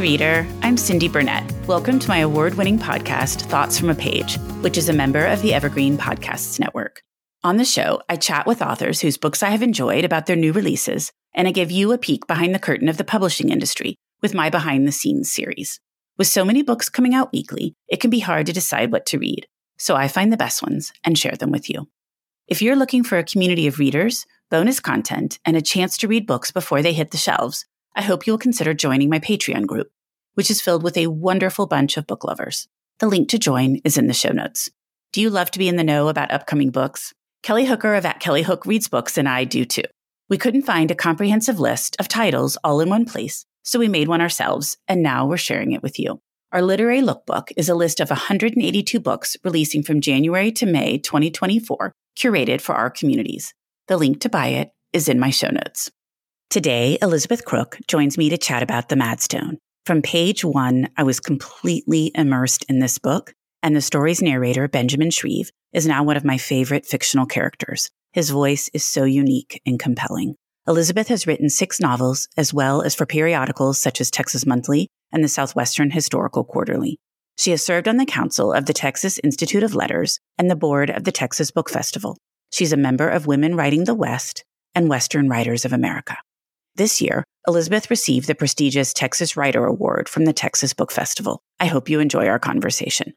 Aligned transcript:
reader. 0.00 0.46
I'm 0.62 0.78
Cindy 0.78 1.08
Burnett. 1.08 1.52
Welcome 1.66 1.98
to 1.98 2.08
my 2.08 2.18
award 2.18 2.54
winning 2.54 2.78
podcast, 2.78 3.42
Thoughts 3.42 3.78
from 3.78 3.90
a 3.90 3.94
Page, 3.94 4.38
which 4.62 4.78
is 4.78 4.88
a 4.88 4.94
member 4.94 5.26
of 5.26 5.42
the 5.42 5.52
Evergreen 5.52 5.98
Podcasts 5.98 6.58
Network. 6.58 7.02
On 7.44 7.58
the 7.58 7.66
show, 7.66 8.00
I 8.08 8.16
chat 8.16 8.46
with 8.46 8.62
authors 8.62 9.02
whose 9.02 9.18
books 9.18 9.42
I 9.42 9.50
have 9.50 9.62
enjoyed 9.62 10.06
about 10.06 10.24
their 10.24 10.36
new 10.36 10.52
releases, 10.52 11.12
and 11.34 11.46
I 11.46 11.52
give 11.52 11.70
you 11.70 11.92
a 11.92 11.98
peek 11.98 12.26
behind 12.26 12.54
the 12.54 12.58
curtain 12.58 12.88
of 12.88 12.96
the 12.96 13.04
publishing 13.04 13.50
industry 13.50 13.96
with 14.22 14.32
my 14.32 14.48
behind 14.48 14.88
the 14.88 14.92
scenes 14.92 15.30
series. 15.30 15.80
With 16.16 16.28
so 16.28 16.46
many 16.46 16.62
books 16.62 16.88
coming 16.88 17.14
out 17.14 17.32
weekly, 17.32 17.74
it 17.86 18.00
can 18.00 18.08
be 18.08 18.20
hard 18.20 18.46
to 18.46 18.54
decide 18.54 18.92
what 18.92 19.04
to 19.06 19.18
read, 19.18 19.46
so 19.76 19.96
I 19.96 20.08
find 20.08 20.32
the 20.32 20.38
best 20.38 20.62
ones 20.62 20.94
and 21.04 21.18
share 21.18 21.36
them 21.36 21.50
with 21.50 21.68
you. 21.68 21.88
If 22.48 22.62
you're 22.62 22.74
looking 22.74 23.04
for 23.04 23.18
a 23.18 23.24
community 23.24 23.66
of 23.66 23.78
readers, 23.78 24.24
bonus 24.50 24.80
content, 24.80 25.38
and 25.44 25.58
a 25.58 25.62
chance 25.62 25.98
to 25.98 26.08
read 26.08 26.26
books 26.26 26.50
before 26.50 26.80
they 26.80 26.94
hit 26.94 27.10
the 27.10 27.18
shelves, 27.18 27.66
I 27.96 28.02
hope 28.02 28.26
you'll 28.26 28.38
consider 28.38 28.72
joining 28.72 29.10
my 29.10 29.18
Patreon 29.18 29.66
group, 29.66 29.90
which 30.34 30.50
is 30.50 30.60
filled 30.60 30.82
with 30.82 30.96
a 30.96 31.08
wonderful 31.08 31.66
bunch 31.66 31.96
of 31.96 32.06
book 32.06 32.24
lovers. 32.24 32.68
The 33.00 33.08
link 33.08 33.28
to 33.30 33.38
join 33.38 33.80
is 33.84 33.98
in 33.98 34.06
the 34.06 34.14
show 34.14 34.30
notes. 34.30 34.70
Do 35.12 35.20
you 35.20 35.28
love 35.28 35.50
to 35.50 35.58
be 35.58 35.68
in 35.68 35.76
the 35.76 35.84
know 35.84 36.08
about 36.08 36.30
upcoming 36.30 36.70
books? 36.70 37.12
Kelly 37.42 37.64
Hooker 37.64 37.94
of 37.94 38.06
At 38.06 38.20
Kelly 38.20 38.42
Hook 38.42 38.64
Reads 38.64 38.88
Books 38.88 39.18
and 39.18 39.28
I 39.28 39.44
do 39.44 39.64
too. 39.64 39.82
We 40.28 40.38
couldn't 40.38 40.62
find 40.62 40.90
a 40.90 40.94
comprehensive 40.94 41.58
list 41.58 41.96
of 41.98 42.06
titles 42.06 42.56
all 42.62 42.80
in 42.80 42.88
one 42.88 43.06
place, 43.06 43.44
so 43.64 43.78
we 43.80 43.88
made 43.88 44.06
one 44.06 44.20
ourselves, 44.20 44.76
and 44.86 45.02
now 45.02 45.26
we're 45.26 45.36
sharing 45.36 45.72
it 45.72 45.82
with 45.82 45.98
you. 45.98 46.20
Our 46.52 46.62
literary 46.62 47.00
lookbook 47.00 47.52
is 47.56 47.68
a 47.68 47.74
list 47.74 47.98
of 47.98 48.10
182 48.10 49.00
books 49.00 49.36
releasing 49.42 49.82
from 49.82 50.00
January 50.00 50.52
to 50.52 50.66
May 50.66 50.98
2024, 50.98 51.92
curated 52.16 52.60
for 52.60 52.74
our 52.74 52.90
communities. 52.90 53.54
The 53.88 53.96
link 53.96 54.20
to 54.20 54.28
buy 54.28 54.48
it 54.48 54.70
is 54.92 55.08
in 55.08 55.18
my 55.18 55.30
show 55.30 55.48
notes. 55.48 55.90
Today, 56.50 56.98
Elizabeth 57.00 57.44
Crook 57.44 57.78
joins 57.86 58.18
me 58.18 58.28
to 58.28 58.36
chat 58.36 58.60
about 58.60 58.88
The 58.88 58.96
Madstone. 58.96 59.58
From 59.86 60.02
page 60.02 60.44
one, 60.44 60.88
I 60.96 61.04
was 61.04 61.20
completely 61.20 62.10
immersed 62.12 62.64
in 62.68 62.80
this 62.80 62.98
book, 62.98 63.32
and 63.62 63.76
the 63.76 63.80
story's 63.80 64.20
narrator, 64.20 64.66
Benjamin 64.66 65.12
Shreve, 65.12 65.52
is 65.72 65.86
now 65.86 66.02
one 66.02 66.16
of 66.16 66.24
my 66.24 66.38
favorite 66.38 66.84
fictional 66.84 67.24
characters. 67.24 67.88
His 68.12 68.30
voice 68.30 68.68
is 68.74 68.84
so 68.84 69.04
unique 69.04 69.62
and 69.64 69.78
compelling. 69.78 70.34
Elizabeth 70.66 71.06
has 71.06 71.24
written 71.24 71.50
six 71.50 71.78
novels, 71.78 72.26
as 72.36 72.52
well 72.52 72.82
as 72.82 72.96
for 72.96 73.06
periodicals 73.06 73.80
such 73.80 74.00
as 74.00 74.10
Texas 74.10 74.44
Monthly 74.44 74.88
and 75.12 75.22
the 75.22 75.28
Southwestern 75.28 75.92
Historical 75.92 76.42
Quarterly. 76.42 76.98
She 77.38 77.52
has 77.52 77.64
served 77.64 77.86
on 77.86 77.96
the 77.96 78.04
council 78.04 78.52
of 78.52 78.66
the 78.66 78.74
Texas 78.74 79.20
Institute 79.22 79.62
of 79.62 79.76
Letters 79.76 80.18
and 80.36 80.50
the 80.50 80.56
board 80.56 80.90
of 80.90 81.04
the 81.04 81.12
Texas 81.12 81.52
Book 81.52 81.70
Festival. 81.70 82.18
She's 82.52 82.72
a 82.72 82.76
member 82.76 83.08
of 83.08 83.28
Women 83.28 83.54
Writing 83.54 83.84
the 83.84 83.94
West 83.94 84.42
and 84.74 84.88
Western 84.88 85.28
Writers 85.28 85.64
of 85.64 85.72
America. 85.72 86.16
This 86.80 87.02
year, 87.02 87.24
Elizabeth 87.46 87.90
received 87.90 88.26
the 88.26 88.34
prestigious 88.34 88.94
Texas 88.94 89.36
Writer 89.36 89.66
Award 89.66 90.08
from 90.08 90.24
the 90.24 90.32
Texas 90.32 90.72
Book 90.72 90.90
Festival. 90.90 91.42
I 91.60 91.66
hope 91.66 91.90
you 91.90 92.00
enjoy 92.00 92.26
our 92.26 92.38
conversation. 92.38 93.12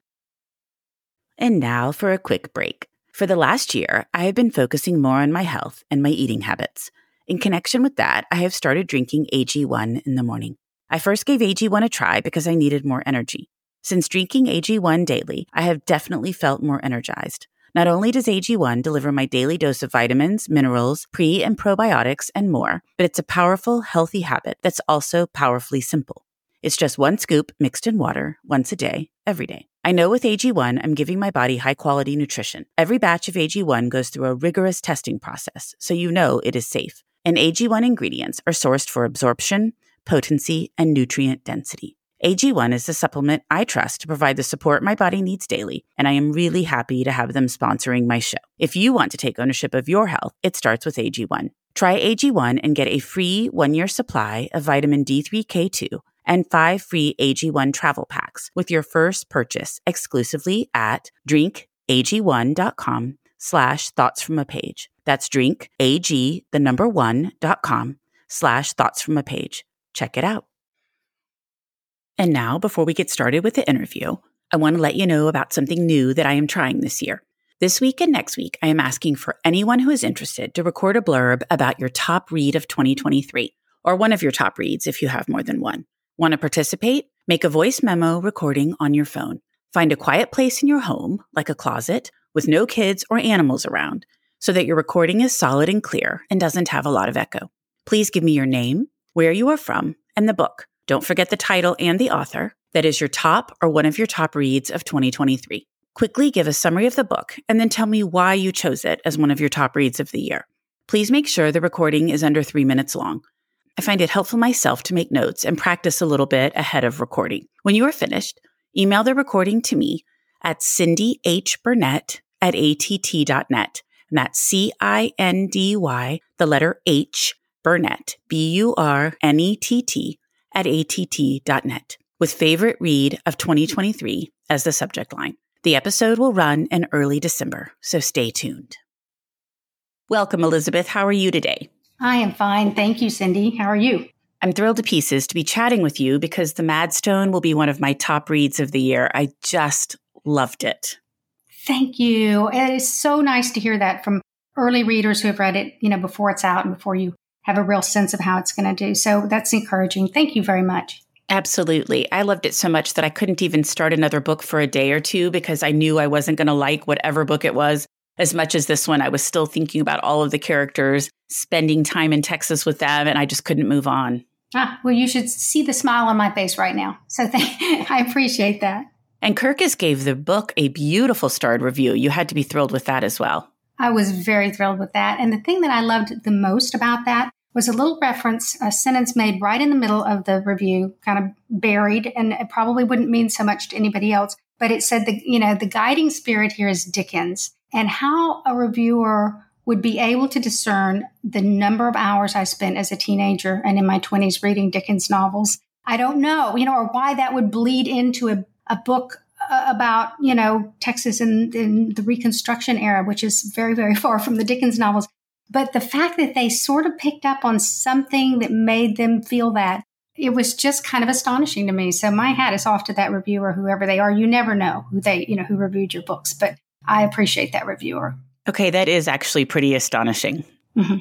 And 1.37 1.61
now 1.61 1.93
for 1.93 2.11
a 2.11 2.17
quick 2.17 2.53
break. 2.53 2.89
For 3.13 3.25
the 3.25 3.37
last 3.37 3.73
year, 3.73 4.05
I 4.13 4.25
have 4.25 4.35
been 4.35 4.51
focusing 4.51 5.01
more 5.01 5.19
on 5.19 5.31
my 5.31 5.43
health 5.43 5.85
and 5.89 6.03
my 6.03 6.09
eating 6.09 6.41
habits. 6.41 6.91
In 7.25 7.37
connection 7.37 7.81
with 7.81 7.95
that, 7.95 8.25
I 8.29 8.35
have 8.35 8.53
started 8.53 8.85
drinking 8.85 9.27
AG1 9.33 10.05
in 10.05 10.15
the 10.15 10.23
morning. 10.23 10.57
I 10.89 10.99
first 10.99 11.25
gave 11.25 11.39
AG1 11.39 11.85
a 11.85 11.87
try 11.87 12.19
because 12.19 12.49
I 12.49 12.55
needed 12.55 12.85
more 12.85 13.01
energy. 13.05 13.49
Since 13.81 14.09
drinking 14.09 14.47
AG1 14.47 15.05
daily, 15.05 15.47
I 15.53 15.61
have 15.61 15.85
definitely 15.85 16.33
felt 16.33 16.61
more 16.61 16.83
energized. 16.83 17.47
Not 17.75 17.87
only 17.87 18.11
does 18.11 18.27
AG1 18.27 18.83
deliver 18.83 19.11
my 19.11 19.25
daily 19.25 19.57
dose 19.57 19.81
of 19.81 19.91
vitamins, 19.91 20.47
minerals, 20.47 21.07
pre 21.11 21.43
and 21.43 21.57
probiotics, 21.57 22.29
and 22.35 22.51
more, 22.51 22.83
but 22.97 23.05
it's 23.05 23.17
a 23.17 23.23
powerful, 23.23 23.81
healthy 23.81 24.21
habit 24.21 24.59
that's 24.61 24.81
also 24.87 25.25
powerfully 25.25 25.81
simple. 25.81 26.23
It's 26.61 26.77
just 26.77 26.99
one 26.99 27.17
scoop 27.17 27.51
mixed 27.59 27.87
in 27.87 27.97
water 27.97 28.37
once 28.43 28.71
a 28.71 28.75
day, 28.75 29.09
every 29.25 29.47
day. 29.47 29.67
I 29.83 29.91
know 29.91 30.07
with 30.07 30.21
AG1, 30.21 30.81
I'm 30.83 30.93
giving 30.93 31.17
my 31.17 31.31
body 31.31 31.57
high 31.57 31.73
quality 31.73 32.15
nutrition. 32.15 32.67
Every 32.77 32.99
batch 32.99 33.27
of 33.27 33.33
AG1 33.33 33.89
goes 33.89 34.09
through 34.09 34.25
a 34.25 34.35
rigorous 34.35 34.79
testing 34.79 35.17
process, 35.17 35.73
so 35.79 35.95
you 35.95 36.11
know 36.11 36.39
it 36.43 36.55
is 36.55 36.67
safe. 36.67 37.03
And 37.25 37.37
AG1 37.37 37.83
ingredients 37.83 38.39
are 38.45 38.53
sourced 38.53 38.87
for 38.87 39.03
absorption, 39.03 39.73
potency, 40.05 40.71
and 40.77 40.93
nutrient 40.93 41.43
density. 41.43 41.97
AG1 42.23 42.73
is 42.73 42.85
the 42.85 42.93
supplement 42.93 43.43
I 43.51 43.65
trust 43.65 43.99
to 43.99 44.07
provide 44.07 44.37
the 44.37 44.43
support 44.43 44.81
my 44.81 44.95
body 44.95 45.21
needs 45.21 45.45
daily, 45.45 45.83
and 45.97 46.07
I 46.07 46.13
am 46.13 46.31
really 46.31 46.63
happy 46.63 47.03
to 47.03 47.11
have 47.11 47.33
them 47.33 47.47
sponsoring 47.47 48.07
my 48.07 48.19
show. 48.19 48.37
If 48.57 48.77
you 48.77 48.93
want 48.93 49.11
to 49.11 49.17
take 49.17 49.39
ownership 49.39 49.73
of 49.75 49.89
your 49.89 50.07
health, 50.07 50.31
it 50.41 50.55
starts 50.55 50.85
with 50.85 50.95
AG1. 50.95 51.49
Try 51.75 51.99
AG1 51.99 52.61
and 52.63 52.77
get 52.77 52.87
a 52.87 52.99
free 52.99 53.47
one 53.47 53.73
year 53.73 53.89
supply 53.89 54.47
of 54.53 54.63
vitamin 54.63 55.03
D3K2 55.03 55.99
and 56.25 56.49
five 56.49 56.81
free 56.81 57.13
AG1 57.19 57.73
travel 57.73 58.05
packs 58.05 58.49
with 58.55 58.71
your 58.71 58.83
first 58.83 59.29
purchase 59.29 59.81
exclusively 59.85 60.69
at 60.73 61.11
drinkag1.com 61.27 63.17
slash 63.37 63.89
thoughts 63.89 64.21
from 64.21 64.39
a 64.39 64.45
page. 64.45 64.89
That's 65.03 65.27
drink, 65.27 65.69
AG, 65.77 66.45
the 66.53 66.59
number 66.59 66.87
one, 66.87 67.33
dot 67.41 67.63
com 67.63 67.97
slash 68.29 68.71
thoughts 68.71 69.01
from 69.01 69.17
a 69.17 69.23
page. 69.23 69.65
Check 69.93 70.15
it 70.15 70.23
out. 70.23 70.45
And 72.17 72.31
now, 72.31 72.59
before 72.59 72.85
we 72.85 72.93
get 72.93 73.09
started 73.09 73.43
with 73.43 73.55
the 73.55 73.67
interview, 73.67 74.17
I 74.51 74.57
want 74.57 74.75
to 74.75 74.81
let 74.81 74.95
you 74.95 75.07
know 75.07 75.27
about 75.27 75.51
something 75.51 75.85
new 75.85 76.13
that 76.13 76.27
I 76.27 76.33
am 76.33 76.45
trying 76.45 76.81
this 76.81 77.01
year. 77.01 77.23
This 77.59 77.81
week 77.81 78.01
and 78.01 78.11
next 78.11 78.37
week, 78.37 78.57
I 78.61 78.67
am 78.67 78.79
asking 78.79 79.15
for 79.15 79.37
anyone 79.43 79.79
who 79.79 79.89
is 79.89 80.03
interested 80.03 80.53
to 80.53 80.63
record 80.63 80.95
a 80.95 81.01
blurb 81.01 81.41
about 81.49 81.79
your 81.79 81.89
top 81.89 82.31
read 82.31 82.55
of 82.55 82.67
2023, 82.67 83.55
or 83.83 83.95
one 83.95 84.13
of 84.13 84.21
your 84.21 84.31
top 84.31 84.59
reads 84.59 84.85
if 84.85 85.01
you 85.01 85.07
have 85.07 85.29
more 85.29 85.41
than 85.41 85.61
one. 85.61 85.85
Want 86.17 86.33
to 86.33 86.37
participate? 86.37 87.05
Make 87.27 87.43
a 87.43 87.49
voice 87.49 87.81
memo 87.81 88.19
recording 88.19 88.75
on 88.79 88.93
your 88.93 89.05
phone. 89.05 89.39
Find 89.73 89.91
a 89.91 89.95
quiet 89.95 90.31
place 90.31 90.61
in 90.61 90.67
your 90.67 90.81
home, 90.81 91.23
like 91.33 91.49
a 91.49 91.55
closet, 91.55 92.11
with 92.35 92.47
no 92.47 92.67
kids 92.67 93.05
or 93.09 93.17
animals 93.17 93.65
around, 93.65 94.05
so 94.37 94.51
that 94.51 94.65
your 94.65 94.75
recording 94.75 95.21
is 95.21 95.35
solid 95.35 95.69
and 95.69 95.81
clear 95.81 96.21
and 96.29 96.39
doesn't 96.39 96.67
have 96.67 96.85
a 96.85 96.91
lot 96.91 97.09
of 97.09 97.17
echo. 97.17 97.49
Please 97.85 98.11
give 98.11 98.23
me 98.23 98.33
your 98.33 98.45
name, 98.45 98.87
where 99.13 99.31
you 99.31 99.49
are 99.49 99.57
from, 99.57 99.95
and 100.15 100.29
the 100.29 100.33
book. 100.33 100.67
Don't 100.85 101.03
forget 101.03 101.29
the 101.29 101.37
title 101.37 101.75
and 101.79 101.97
the 101.97 102.09
author. 102.09 102.55
That 102.73 102.85
is 102.85 102.99
your 102.99 103.07
top 103.07 103.55
or 103.61 103.69
one 103.69 103.85
of 103.85 103.97
your 103.97 104.07
top 104.07 104.35
reads 104.35 104.69
of 104.69 104.83
2023. 104.83 105.65
Quickly 105.93 106.31
give 106.31 106.47
a 106.47 106.53
summary 106.53 106.87
of 106.87 106.95
the 106.95 107.03
book 107.03 107.37
and 107.47 107.59
then 107.59 107.69
tell 107.69 107.85
me 107.85 108.03
why 108.03 108.33
you 108.33 108.51
chose 108.51 108.83
it 108.83 108.99
as 109.05 109.17
one 109.17 109.31
of 109.31 109.39
your 109.39 109.49
top 109.49 109.75
reads 109.75 109.99
of 109.99 110.11
the 110.11 110.19
year. 110.19 110.47
Please 110.87 111.11
make 111.11 111.27
sure 111.27 111.51
the 111.51 111.61
recording 111.61 112.09
is 112.09 112.23
under 112.23 112.43
three 112.43 112.65
minutes 112.65 112.95
long. 112.95 113.21
I 113.77 113.81
find 113.81 114.01
it 114.01 114.09
helpful 114.09 114.37
myself 114.37 114.83
to 114.83 114.93
make 114.93 115.11
notes 115.11 115.45
and 115.45 115.57
practice 115.57 116.01
a 116.01 116.05
little 116.05 116.25
bit 116.25 116.51
ahead 116.55 116.83
of 116.83 116.99
recording. 116.99 117.47
When 117.61 117.75
you 117.75 117.85
are 117.85 117.91
finished, 117.91 118.39
email 118.77 119.03
the 119.03 119.15
recording 119.15 119.61
to 119.63 119.75
me 119.75 120.03
at 120.43 120.61
Cindy 120.61 121.21
H. 121.23 121.63
Burnett 121.63 122.21
at 122.41 122.55
att.net. 122.55 123.81
And 124.09 124.17
that's 124.17 124.39
C 124.39 124.73
I 124.81 125.11
N 125.17 125.47
D 125.47 125.75
Y, 125.75 126.19
the 126.37 126.45
letter 126.45 126.81
H, 126.85 127.35
Burnett, 127.63 128.17
B 128.27 128.51
U 128.55 128.75
R 128.75 129.15
N 129.23 129.39
E 129.39 129.55
T 129.55 129.81
T 129.81 130.19
at 130.53 130.67
att.net 130.67 131.97
with 132.19 132.33
favorite 132.33 132.77
read 132.79 133.19
of 133.25 133.37
2023 133.37 134.31
as 134.49 134.63
the 134.63 134.71
subject 134.71 135.13
line. 135.13 135.35
The 135.63 135.75
episode 135.75 136.19
will 136.19 136.33
run 136.33 136.67
in 136.67 136.87
early 136.91 137.19
December, 137.19 137.71
so 137.81 137.99
stay 137.99 138.31
tuned. 138.31 138.77
Welcome, 140.09 140.43
Elizabeth. 140.43 140.87
How 140.87 141.07
are 141.07 141.11
you 141.11 141.31
today? 141.31 141.69
I 141.99 142.17
am 142.17 142.33
fine. 142.33 142.75
Thank 142.75 143.01
you, 143.01 143.09
Cindy. 143.09 143.55
How 143.55 143.65
are 143.65 143.75
you? 143.75 144.09
I'm 144.41 144.51
thrilled 144.51 144.77
to 144.77 144.83
pieces 144.83 145.25
to 145.27 145.35
be 145.35 145.43
chatting 145.45 145.81
with 145.81 146.01
you 146.01 146.19
because 146.19 146.53
The 146.53 146.63
Madstone 146.63 147.31
will 147.31 147.39
be 147.39 147.53
one 147.53 147.69
of 147.69 147.79
my 147.79 147.93
top 147.93 148.29
reads 148.29 148.59
of 148.59 148.71
the 148.71 148.81
year. 148.81 149.09
I 149.13 149.29
just 149.41 149.95
loved 150.25 150.65
it. 150.65 150.99
Thank 151.65 151.97
you. 151.97 152.49
It 152.49 152.73
is 152.73 152.91
so 152.91 153.21
nice 153.21 153.51
to 153.51 153.61
hear 153.61 153.77
that 153.77 154.03
from 154.03 154.21
early 154.57 154.83
readers 154.83 155.21
who 155.21 155.29
have 155.29 155.39
read 155.39 155.55
it, 155.55 155.75
you 155.79 155.89
know, 155.89 155.97
before 155.97 156.29
it's 156.29 156.43
out 156.43 156.65
and 156.65 156.75
before 156.75 156.95
you 156.95 157.15
have 157.43 157.57
a 157.57 157.63
real 157.63 157.81
sense 157.81 158.13
of 158.13 158.19
how 158.19 158.37
it's 158.39 158.51
going 158.51 158.73
to 158.73 158.87
do. 158.87 158.95
So 158.95 159.27
that's 159.27 159.53
encouraging. 159.53 160.09
Thank 160.09 160.35
you 160.35 160.43
very 160.43 160.63
much. 160.63 161.01
Absolutely. 161.29 162.11
I 162.11 162.23
loved 162.23 162.45
it 162.45 162.53
so 162.53 162.69
much 162.69 162.93
that 162.95 163.05
I 163.05 163.09
couldn't 163.09 163.41
even 163.41 163.63
start 163.63 163.93
another 163.93 164.19
book 164.19 164.43
for 164.43 164.59
a 164.59 164.67
day 164.67 164.91
or 164.91 164.99
two 164.99 165.31
because 165.31 165.63
I 165.63 165.71
knew 165.71 165.97
I 165.97 166.07
wasn't 166.07 166.37
going 166.37 166.47
to 166.47 166.53
like 166.53 166.85
whatever 166.85 167.25
book 167.25 167.45
it 167.45 167.55
was 167.55 167.87
as 168.17 168.33
much 168.33 168.55
as 168.55 168.67
this 168.67 168.87
one. 168.87 169.01
I 169.01 169.09
was 169.09 169.23
still 169.23 169.45
thinking 169.45 169.81
about 169.81 170.03
all 170.03 170.21
of 170.21 170.31
the 170.31 170.39
characters, 170.39 171.09
spending 171.29 171.83
time 171.83 172.13
in 172.13 172.21
Texas 172.21 172.65
with 172.65 172.79
them, 172.79 173.07
and 173.07 173.17
I 173.17 173.25
just 173.25 173.45
couldn't 173.45 173.67
move 173.67 173.87
on. 173.87 174.25
Ah, 174.55 174.79
well, 174.83 174.93
you 174.93 175.07
should 175.07 175.29
see 175.29 175.63
the 175.63 175.73
smile 175.73 176.07
on 176.07 176.17
my 176.17 176.29
face 176.31 176.57
right 176.57 176.75
now. 176.75 176.99
So 177.07 177.27
th- 177.29 177.89
I 177.89 178.05
appreciate 178.07 178.61
that. 178.61 178.85
And 179.21 179.37
Kirkus 179.37 179.77
gave 179.77 180.03
the 180.03 180.15
book 180.15 180.53
a 180.57 180.67
beautiful 180.67 181.29
starred 181.29 181.61
review. 181.61 181.93
You 181.93 182.09
had 182.09 182.29
to 182.29 182.35
be 182.35 182.43
thrilled 182.43 182.73
with 182.73 182.85
that 182.85 183.03
as 183.03 183.19
well. 183.19 183.52
I 183.79 183.91
was 183.91 184.11
very 184.11 184.51
thrilled 184.51 184.79
with 184.79 184.93
that. 184.93 185.19
And 185.19 185.31
the 185.33 185.39
thing 185.39 185.61
that 185.61 185.71
I 185.71 185.81
loved 185.81 186.23
the 186.23 186.31
most 186.31 186.75
about 186.75 187.05
that 187.05 187.31
was 187.53 187.67
a 187.67 187.73
little 187.73 187.99
reference, 188.01 188.59
a 188.61 188.71
sentence 188.71 189.15
made 189.15 189.41
right 189.41 189.61
in 189.61 189.69
the 189.69 189.75
middle 189.75 190.03
of 190.03 190.25
the 190.25 190.41
review, 190.41 190.95
kind 191.05 191.19
of 191.19 191.31
buried, 191.49 192.11
and 192.15 192.33
it 192.33 192.49
probably 192.49 192.83
wouldn't 192.83 193.09
mean 193.09 193.29
so 193.29 193.43
much 193.43 193.69
to 193.69 193.75
anybody 193.75 194.11
else. 194.11 194.35
But 194.59 194.71
it 194.71 194.83
said 194.83 195.05
the 195.05 195.21
you 195.25 195.39
know 195.39 195.55
the 195.55 195.67
guiding 195.67 196.09
spirit 196.09 196.53
here 196.53 196.67
is 196.67 196.85
Dickens, 196.85 197.51
and 197.73 197.89
how 197.89 198.41
a 198.45 198.55
reviewer 198.55 199.43
would 199.65 199.81
be 199.81 199.99
able 199.99 200.27
to 200.29 200.39
discern 200.39 201.05
the 201.23 201.41
number 201.41 201.87
of 201.87 201.95
hours 201.95 202.35
I 202.35 202.43
spent 202.43 202.77
as 202.77 202.91
a 202.91 202.97
teenager 202.97 203.61
and 203.63 203.77
in 203.77 203.85
my 203.85 203.99
20s 203.99 204.43
reading 204.43 204.69
Dickens 204.69 205.09
novels 205.09 205.59
I 205.85 205.97
don't 205.97 206.21
know, 206.21 206.55
you 206.55 206.65
know, 206.65 206.75
or 206.75 206.87
why 206.87 207.13
that 207.15 207.33
would 207.33 207.51
bleed 207.51 207.87
into 207.87 208.29
a, 208.29 208.45
a 208.67 208.77
book 208.77 209.22
about, 209.49 210.13
you 210.19 210.35
know, 210.35 210.73
Texas 210.79 211.21
in, 211.21 211.51
in 211.53 211.93
the 211.93 212.01
Reconstruction 212.01 212.77
era, 212.77 213.03
which 213.03 213.23
is 213.23 213.43
very, 213.43 213.73
very 213.73 213.95
far 214.03 214.19
from 214.19 214.35
the 214.35 214.43
Dickens 214.43 214.79
novels. 214.79 215.07
But 215.49 215.73
the 215.73 215.81
fact 215.81 216.17
that 216.17 216.33
they 216.33 216.49
sort 216.49 216.85
of 216.85 216.97
picked 216.97 217.25
up 217.25 217.45
on 217.45 217.59
something 217.59 218.39
that 218.39 218.51
made 218.51 218.97
them 218.97 219.21
feel 219.21 219.51
that 219.51 219.83
it 220.15 220.31
was 220.31 220.53
just 220.53 220.83
kind 220.83 221.03
of 221.03 221.09
astonishing 221.09 221.67
to 221.67 221.73
me. 221.73 221.91
So 221.91 222.11
my 222.11 222.29
hat 222.29 222.53
is 222.53 222.65
off 222.65 222.83
to 222.85 222.93
that 222.93 223.11
reviewer, 223.11 223.53
whoever 223.53 223.85
they 223.85 223.99
are. 223.99 224.11
You 224.11 224.27
never 224.27 224.55
know 224.55 224.85
who 224.91 225.01
they, 225.01 225.25
you 225.27 225.35
know, 225.35 225.43
who 225.43 225.55
reviewed 225.55 225.93
your 225.93 226.03
books, 226.03 226.33
but 226.33 226.55
I 226.85 227.03
appreciate 227.03 227.51
that 227.53 227.65
reviewer. 227.65 228.15
Okay, 228.47 228.69
that 228.69 228.87
is 228.87 229.07
actually 229.07 229.45
pretty 229.45 229.73
astonishing. 229.73 230.43
Mm-hmm. 230.77 230.97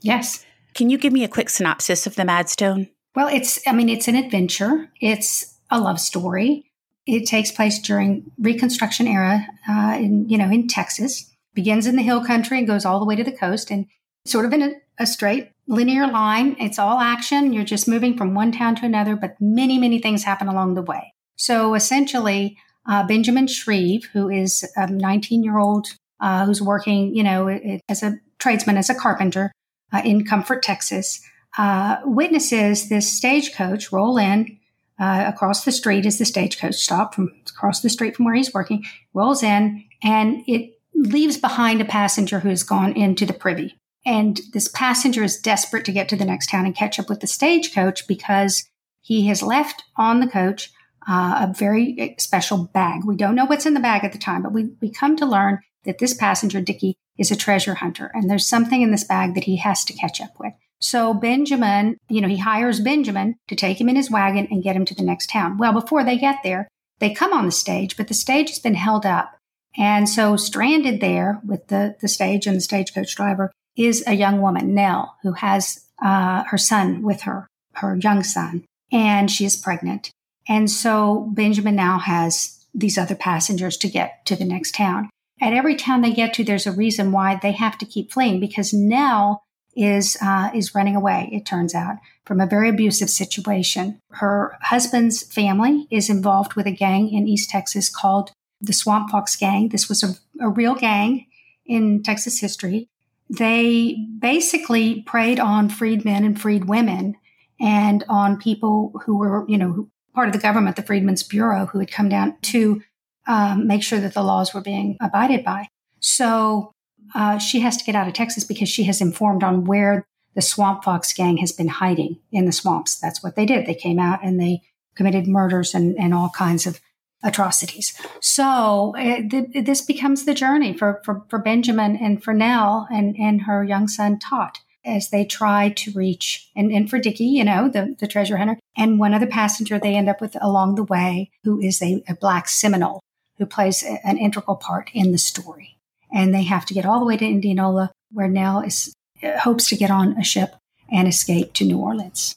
Yes. 0.00 0.44
Can 0.74 0.90
you 0.90 0.98
give 0.98 1.12
me 1.12 1.24
a 1.24 1.28
quick 1.28 1.48
synopsis 1.48 2.06
of 2.06 2.16
the 2.16 2.22
Madstone? 2.22 2.90
Well, 3.14 3.28
it's, 3.28 3.66
I 3.66 3.72
mean, 3.72 3.88
it's 3.88 4.08
an 4.08 4.16
adventure. 4.16 4.90
It's 5.00 5.58
a 5.70 5.80
love 5.80 6.00
story. 6.00 6.70
It 7.06 7.26
takes 7.26 7.50
place 7.50 7.78
during 7.78 8.30
Reconstruction 8.38 9.06
era, 9.06 9.46
uh, 9.68 9.96
in 9.98 10.28
you 10.28 10.38
know, 10.38 10.50
in 10.50 10.68
Texas. 10.68 11.30
Begins 11.54 11.86
in 11.86 11.96
the 11.96 12.02
hill 12.02 12.24
country 12.24 12.58
and 12.58 12.66
goes 12.66 12.84
all 12.84 12.98
the 12.98 13.06
way 13.06 13.16
to 13.16 13.24
the 13.24 13.32
coast, 13.32 13.70
and 13.70 13.86
sort 14.26 14.44
of 14.44 14.52
in 14.52 14.62
a, 14.62 14.72
a 14.98 15.06
straight 15.06 15.50
linear 15.66 16.06
line. 16.06 16.56
It's 16.58 16.78
all 16.78 17.00
action. 17.00 17.52
You're 17.52 17.64
just 17.64 17.88
moving 17.88 18.16
from 18.16 18.34
one 18.34 18.52
town 18.52 18.76
to 18.76 18.84
another, 18.84 19.16
but 19.16 19.36
many, 19.40 19.78
many 19.78 20.00
things 20.00 20.24
happen 20.24 20.48
along 20.48 20.74
the 20.74 20.82
way. 20.82 21.14
So 21.36 21.74
essentially, 21.74 22.56
uh, 22.88 23.06
Benjamin 23.06 23.46
Shreve, 23.46 24.08
who 24.12 24.28
is 24.28 24.64
a 24.76 24.90
19 24.90 25.42
year 25.42 25.58
old 25.58 25.88
uh, 26.20 26.46
who's 26.46 26.62
working, 26.62 27.14
you 27.14 27.22
know, 27.22 27.48
as 27.88 28.02
a 28.02 28.18
tradesman, 28.38 28.76
as 28.76 28.90
a 28.90 28.94
carpenter 28.94 29.52
uh, 29.92 30.02
in 30.04 30.24
Comfort, 30.24 30.62
Texas, 30.62 31.20
uh, 31.58 31.96
witnesses 32.04 32.88
this 32.88 33.10
stagecoach 33.10 33.92
roll 33.92 34.18
in. 34.18 34.58
Uh, 34.98 35.24
across 35.26 35.64
the 35.64 35.72
street 35.72 36.06
is 36.06 36.18
the 36.18 36.24
stagecoach 36.24 36.74
stop 36.74 37.14
from 37.14 37.30
across 37.48 37.80
the 37.80 37.90
street 37.90 38.16
from 38.16 38.24
where 38.24 38.34
he's 38.34 38.54
working, 38.54 38.84
rolls 39.12 39.42
in, 39.42 39.84
and 40.02 40.42
it 40.46 40.78
leaves 40.94 41.36
behind 41.36 41.80
a 41.80 41.84
passenger 41.84 42.40
who 42.40 42.48
has 42.48 42.62
gone 42.62 42.92
into 42.94 43.26
the 43.26 43.34
privy. 43.34 43.78
And 44.06 44.40
this 44.52 44.68
passenger 44.68 45.22
is 45.22 45.38
desperate 45.38 45.84
to 45.84 45.92
get 45.92 46.08
to 46.08 46.16
the 46.16 46.24
next 46.24 46.48
town 46.48 46.64
and 46.64 46.74
catch 46.74 46.98
up 46.98 47.08
with 47.08 47.20
the 47.20 47.26
stagecoach 47.26 48.06
because 48.06 48.64
he 49.02 49.26
has 49.26 49.42
left 49.42 49.84
on 49.96 50.20
the 50.20 50.28
coach 50.28 50.70
uh, 51.08 51.46
a 51.48 51.54
very 51.54 52.14
special 52.18 52.64
bag. 52.72 53.04
We 53.04 53.16
don't 53.16 53.34
know 53.34 53.44
what's 53.44 53.66
in 53.66 53.74
the 53.74 53.80
bag 53.80 54.04
at 54.04 54.12
the 54.12 54.18
time, 54.18 54.42
but 54.42 54.52
we, 54.52 54.70
we 54.80 54.90
come 54.90 55.16
to 55.16 55.26
learn 55.26 55.60
that 55.84 55.98
this 55.98 56.14
passenger, 56.14 56.60
Dickie, 56.60 56.96
is 57.16 57.30
a 57.30 57.36
treasure 57.36 57.74
hunter. 57.74 58.10
And 58.14 58.28
there's 58.28 58.46
something 58.46 58.82
in 58.82 58.90
this 58.90 59.04
bag 59.04 59.34
that 59.34 59.44
he 59.44 59.56
has 59.56 59.84
to 59.84 59.92
catch 59.92 60.20
up 60.20 60.38
with. 60.38 60.52
So 60.80 61.14
Benjamin, 61.14 61.96
you 62.08 62.20
know, 62.20 62.28
he 62.28 62.38
hires 62.38 62.80
Benjamin 62.80 63.36
to 63.48 63.56
take 63.56 63.80
him 63.80 63.88
in 63.88 63.96
his 63.96 64.10
wagon 64.10 64.46
and 64.50 64.62
get 64.62 64.76
him 64.76 64.84
to 64.86 64.94
the 64.94 65.02
next 65.02 65.30
town. 65.30 65.58
Well, 65.58 65.72
before 65.72 66.04
they 66.04 66.18
get 66.18 66.42
there, 66.42 66.68
they 66.98 67.14
come 67.14 67.32
on 67.32 67.46
the 67.46 67.52
stage, 67.52 67.96
but 67.96 68.08
the 68.08 68.14
stage 68.14 68.50
has 68.50 68.58
been 68.58 68.74
held 68.74 69.06
up. 69.06 69.36
And 69.76 70.08
so 70.08 70.36
stranded 70.36 71.00
there 71.00 71.40
with 71.44 71.68
the, 71.68 71.96
the 72.00 72.08
stage 72.08 72.46
and 72.46 72.56
the 72.56 72.60
stagecoach 72.60 73.14
driver 73.14 73.52
is 73.76 74.02
a 74.06 74.14
young 74.14 74.40
woman, 74.40 74.74
Nell, 74.74 75.16
who 75.22 75.32
has 75.32 75.86
uh, 76.02 76.44
her 76.44 76.58
son 76.58 77.02
with 77.02 77.22
her, 77.22 77.46
her 77.74 77.96
young 77.96 78.22
son, 78.22 78.64
and 78.90 79.30
she 79.30 79.44
is 79.44 79.56
pregnant. 79.56 80.10
And 80.48 80.70
so 80.70 81.30
Benjamin 81.34 81.76
now 81.76 81.98
has 81.98 82.64
these 82.74 82.98
other 82.98 83.14
passengers 83.14 83.76
to 83.78 83.88
get 83.88 84.24
to 84.26 84.36
the 84.36 84.44
next 84.44 84.74
town. 84.74 85.10
At 85.40 85.52
every 85.52 85.76
town 85.76 86.00
they 86.00 86.12
get 86.12 86.32
to, 86.34 86.44
there's 86.44 86.66
a 86.66 86.72
reason 86.72 87.12
why 87.12 87.38
they 87.42 87.52
have 87.52 87.76
to 87.78 87.86
keep 87.86 88.12
fleeing 88.12 88.40
because 88.40 88.72
Nell 88.72 89.42
is 89.76 90.16
uh, 90.22 90.50
is 90.54 90.74
running 90.74 90.96
away. 90.96 91.28
It 91.32 91.44
turns 91.44 91.74
out 91.74 91.96
from 92.24 92.40
a 92.40 92.46
very 92.46 92.68
abusive 92.68 93.10
situation. 93.10 94.00
Her 94.10 94.56
husband's 94.62 95.22
family 95.22 95.86
is 95.90 96.10
involved 96.10 96.54
with 96.54 96.66
a 96.66 96.72
gang 96.72 97.12
in 97.12 97.28
East 97.28 97.50
Texas 97.50 97.88
called 97.88 98.32
the 98.60 98.72
Swamp 98.72 99.10
Fox 99.10 99.36
Gang. 99.36 99.68
This 99.68 99.88
was 99.88 100.02
a, 100.02 100.16
a 100.40 100.48
real 100.48 100.74
gang 100.74 101.26
in 101.66 102.02
Texas 102.02 102.40
history. 102.40 102.88
They 103.28 103.96
basically 104.18 105.02
preyed 105.02 105.38
on 105.38 105.68
freedmen 105.68 106.24
and 106.24 106.40
freed 106.40 106.66
women 106.66 107.16
and 107.60 108.04
on 108.08 108.38
people 108.38 108.92
who 109.04 109.18
were, 109.18 109.44
you 109.48 109.58
know, 109.58 109.88
part 110.14 110.28
of 110.28 110.32
the 110.32 110.40
government, 110.40 110.76
the 110.76 110.82
Freedmen's 110.82 111.22
Bureau, 111.22 111.66
who 111.66 111.78
had 111.78 111.90
come 111.90 112.08
down 112.08 112.36
to 112.42 112.82
um, 113.26 113.66
make 113.66 113.82
sure 113.82 114.00
that 114.00 114.14
the 114.14 114.22
laws 114.22 114.54
were 114.54 114.60
being 114.60 114.96
abided 115.00 115.44
by. 115.44 115.68
So 116.00 116.72
uh, 117.14 117.38
she 117.38 117.60
has 117.60 117.76
to 117.76 117.84
get 117.84 117.94
out 117.94 118.08
of 118.08 118.14
Texas 118.14 118.44
because 118.44 118.68
she 118.68 118.84
has 118.84 119.00
informed 119.00 119.42
on 119.42 119.64
where 119.64 120.04
the 120.34 120.42
Swamp 120.42 120.84
Fox 120.84 121.12
gang 121.12 121.38
has 121.38 121.52
been 121.52 121.68
hiding 121.68 122.18
in 122.30 122.44
the 122.44 122.52
swamps. 122.52 122.98
That's 122.98 123.22
what 123.22 123.36
they 123.36 123.46
did. 123.46 123.66
They 123.66 123.74
came 123.74 123.98
out 123.98 124.20
and 124.22 124.38
they 124.38 124.62
committed 124.94 125.26
murders 125.26 125.74
and, 125.74 125.98
and 125.98 126.12
all 126.12 126.30
kinds 126.30 126.66
of 126.66 126.80
atrocities. 127.22 127.98
So 128.20 128.94
th- 128.96 129.64
this 129.64 129.80
becomes 129.80 130.24
the 130.24 130.34
journey 130.34 130.76
for, 130.76 131.00
for, 131.04 131.24
for 131.28 131.38
Benjamin 131.38 131.96
and 131.96 132.22
for 132.22 132.34
Nell 132.34 132.86
and, 132.90 133.16
and 133.18 133.42
her 133.42 133.64
young 133.64 133.88
son 133.88 134.18
Tot 134.18 134.60
as 134.84 135.10
they 135.10 135.24
try 135.24 135.70
to 135.70 135.90
reach, 135.92 136.48
and, 136.54 136.70
and 136.70 136.88
for 136.88 136.98
Dickie, 136.98 137.24
you 137.24 137.42
know, 137.42 137.68
the, 137.68 137.96
the 137.98 138.06
treasure 138.06 138.36
hunter, 138.36 138.56
and 138.76 139.00
one 139.00 139.12
other 139.14 139.26
passenger 139.26 139.78
they 139.78 139.96
end 139.96 140.08
up 140.08 140.20
with 140.20 140.36
along 140.40 140.76
the 140.76 140.84
way, 140.84 141.30
who 141.42 141.60
is 141.60 141.82
a, 141.82 142.04
a 142.08 142.14
black 142.14 142.48
Seminole 142.48 143.00
who 143.38 143.46
plays 143.46 143.82
an 144.04 144.16
integral 144.16 144.56
part 144.56 144.90
in 144.94 145.12
the 145.12 145.18
story. 145.18 145.75
And 146.16 146.34
they 146.34 146.44
have 146.44 146.64
to 146.66 146.74
get 146.74 146.86
all 146.86 146.98
the 146.98 147.04
way 147.04 147.18
to 147.18 147.24
Indianola, 147.26 147.92
where 148.10 148.26
Nell 148.28 148.60
is 148.60 148.94
hopes 149.40 149.68
to 149.68 149.76
get 149.76 149.90
on 149.90 150.16
a 150.16 150.24
ship 150.24 150.56
and 150.90 151.06
escape 151.06 151.52
to 151.54 151.64
New 151.64 151.78
Orleans. 151.78 152.34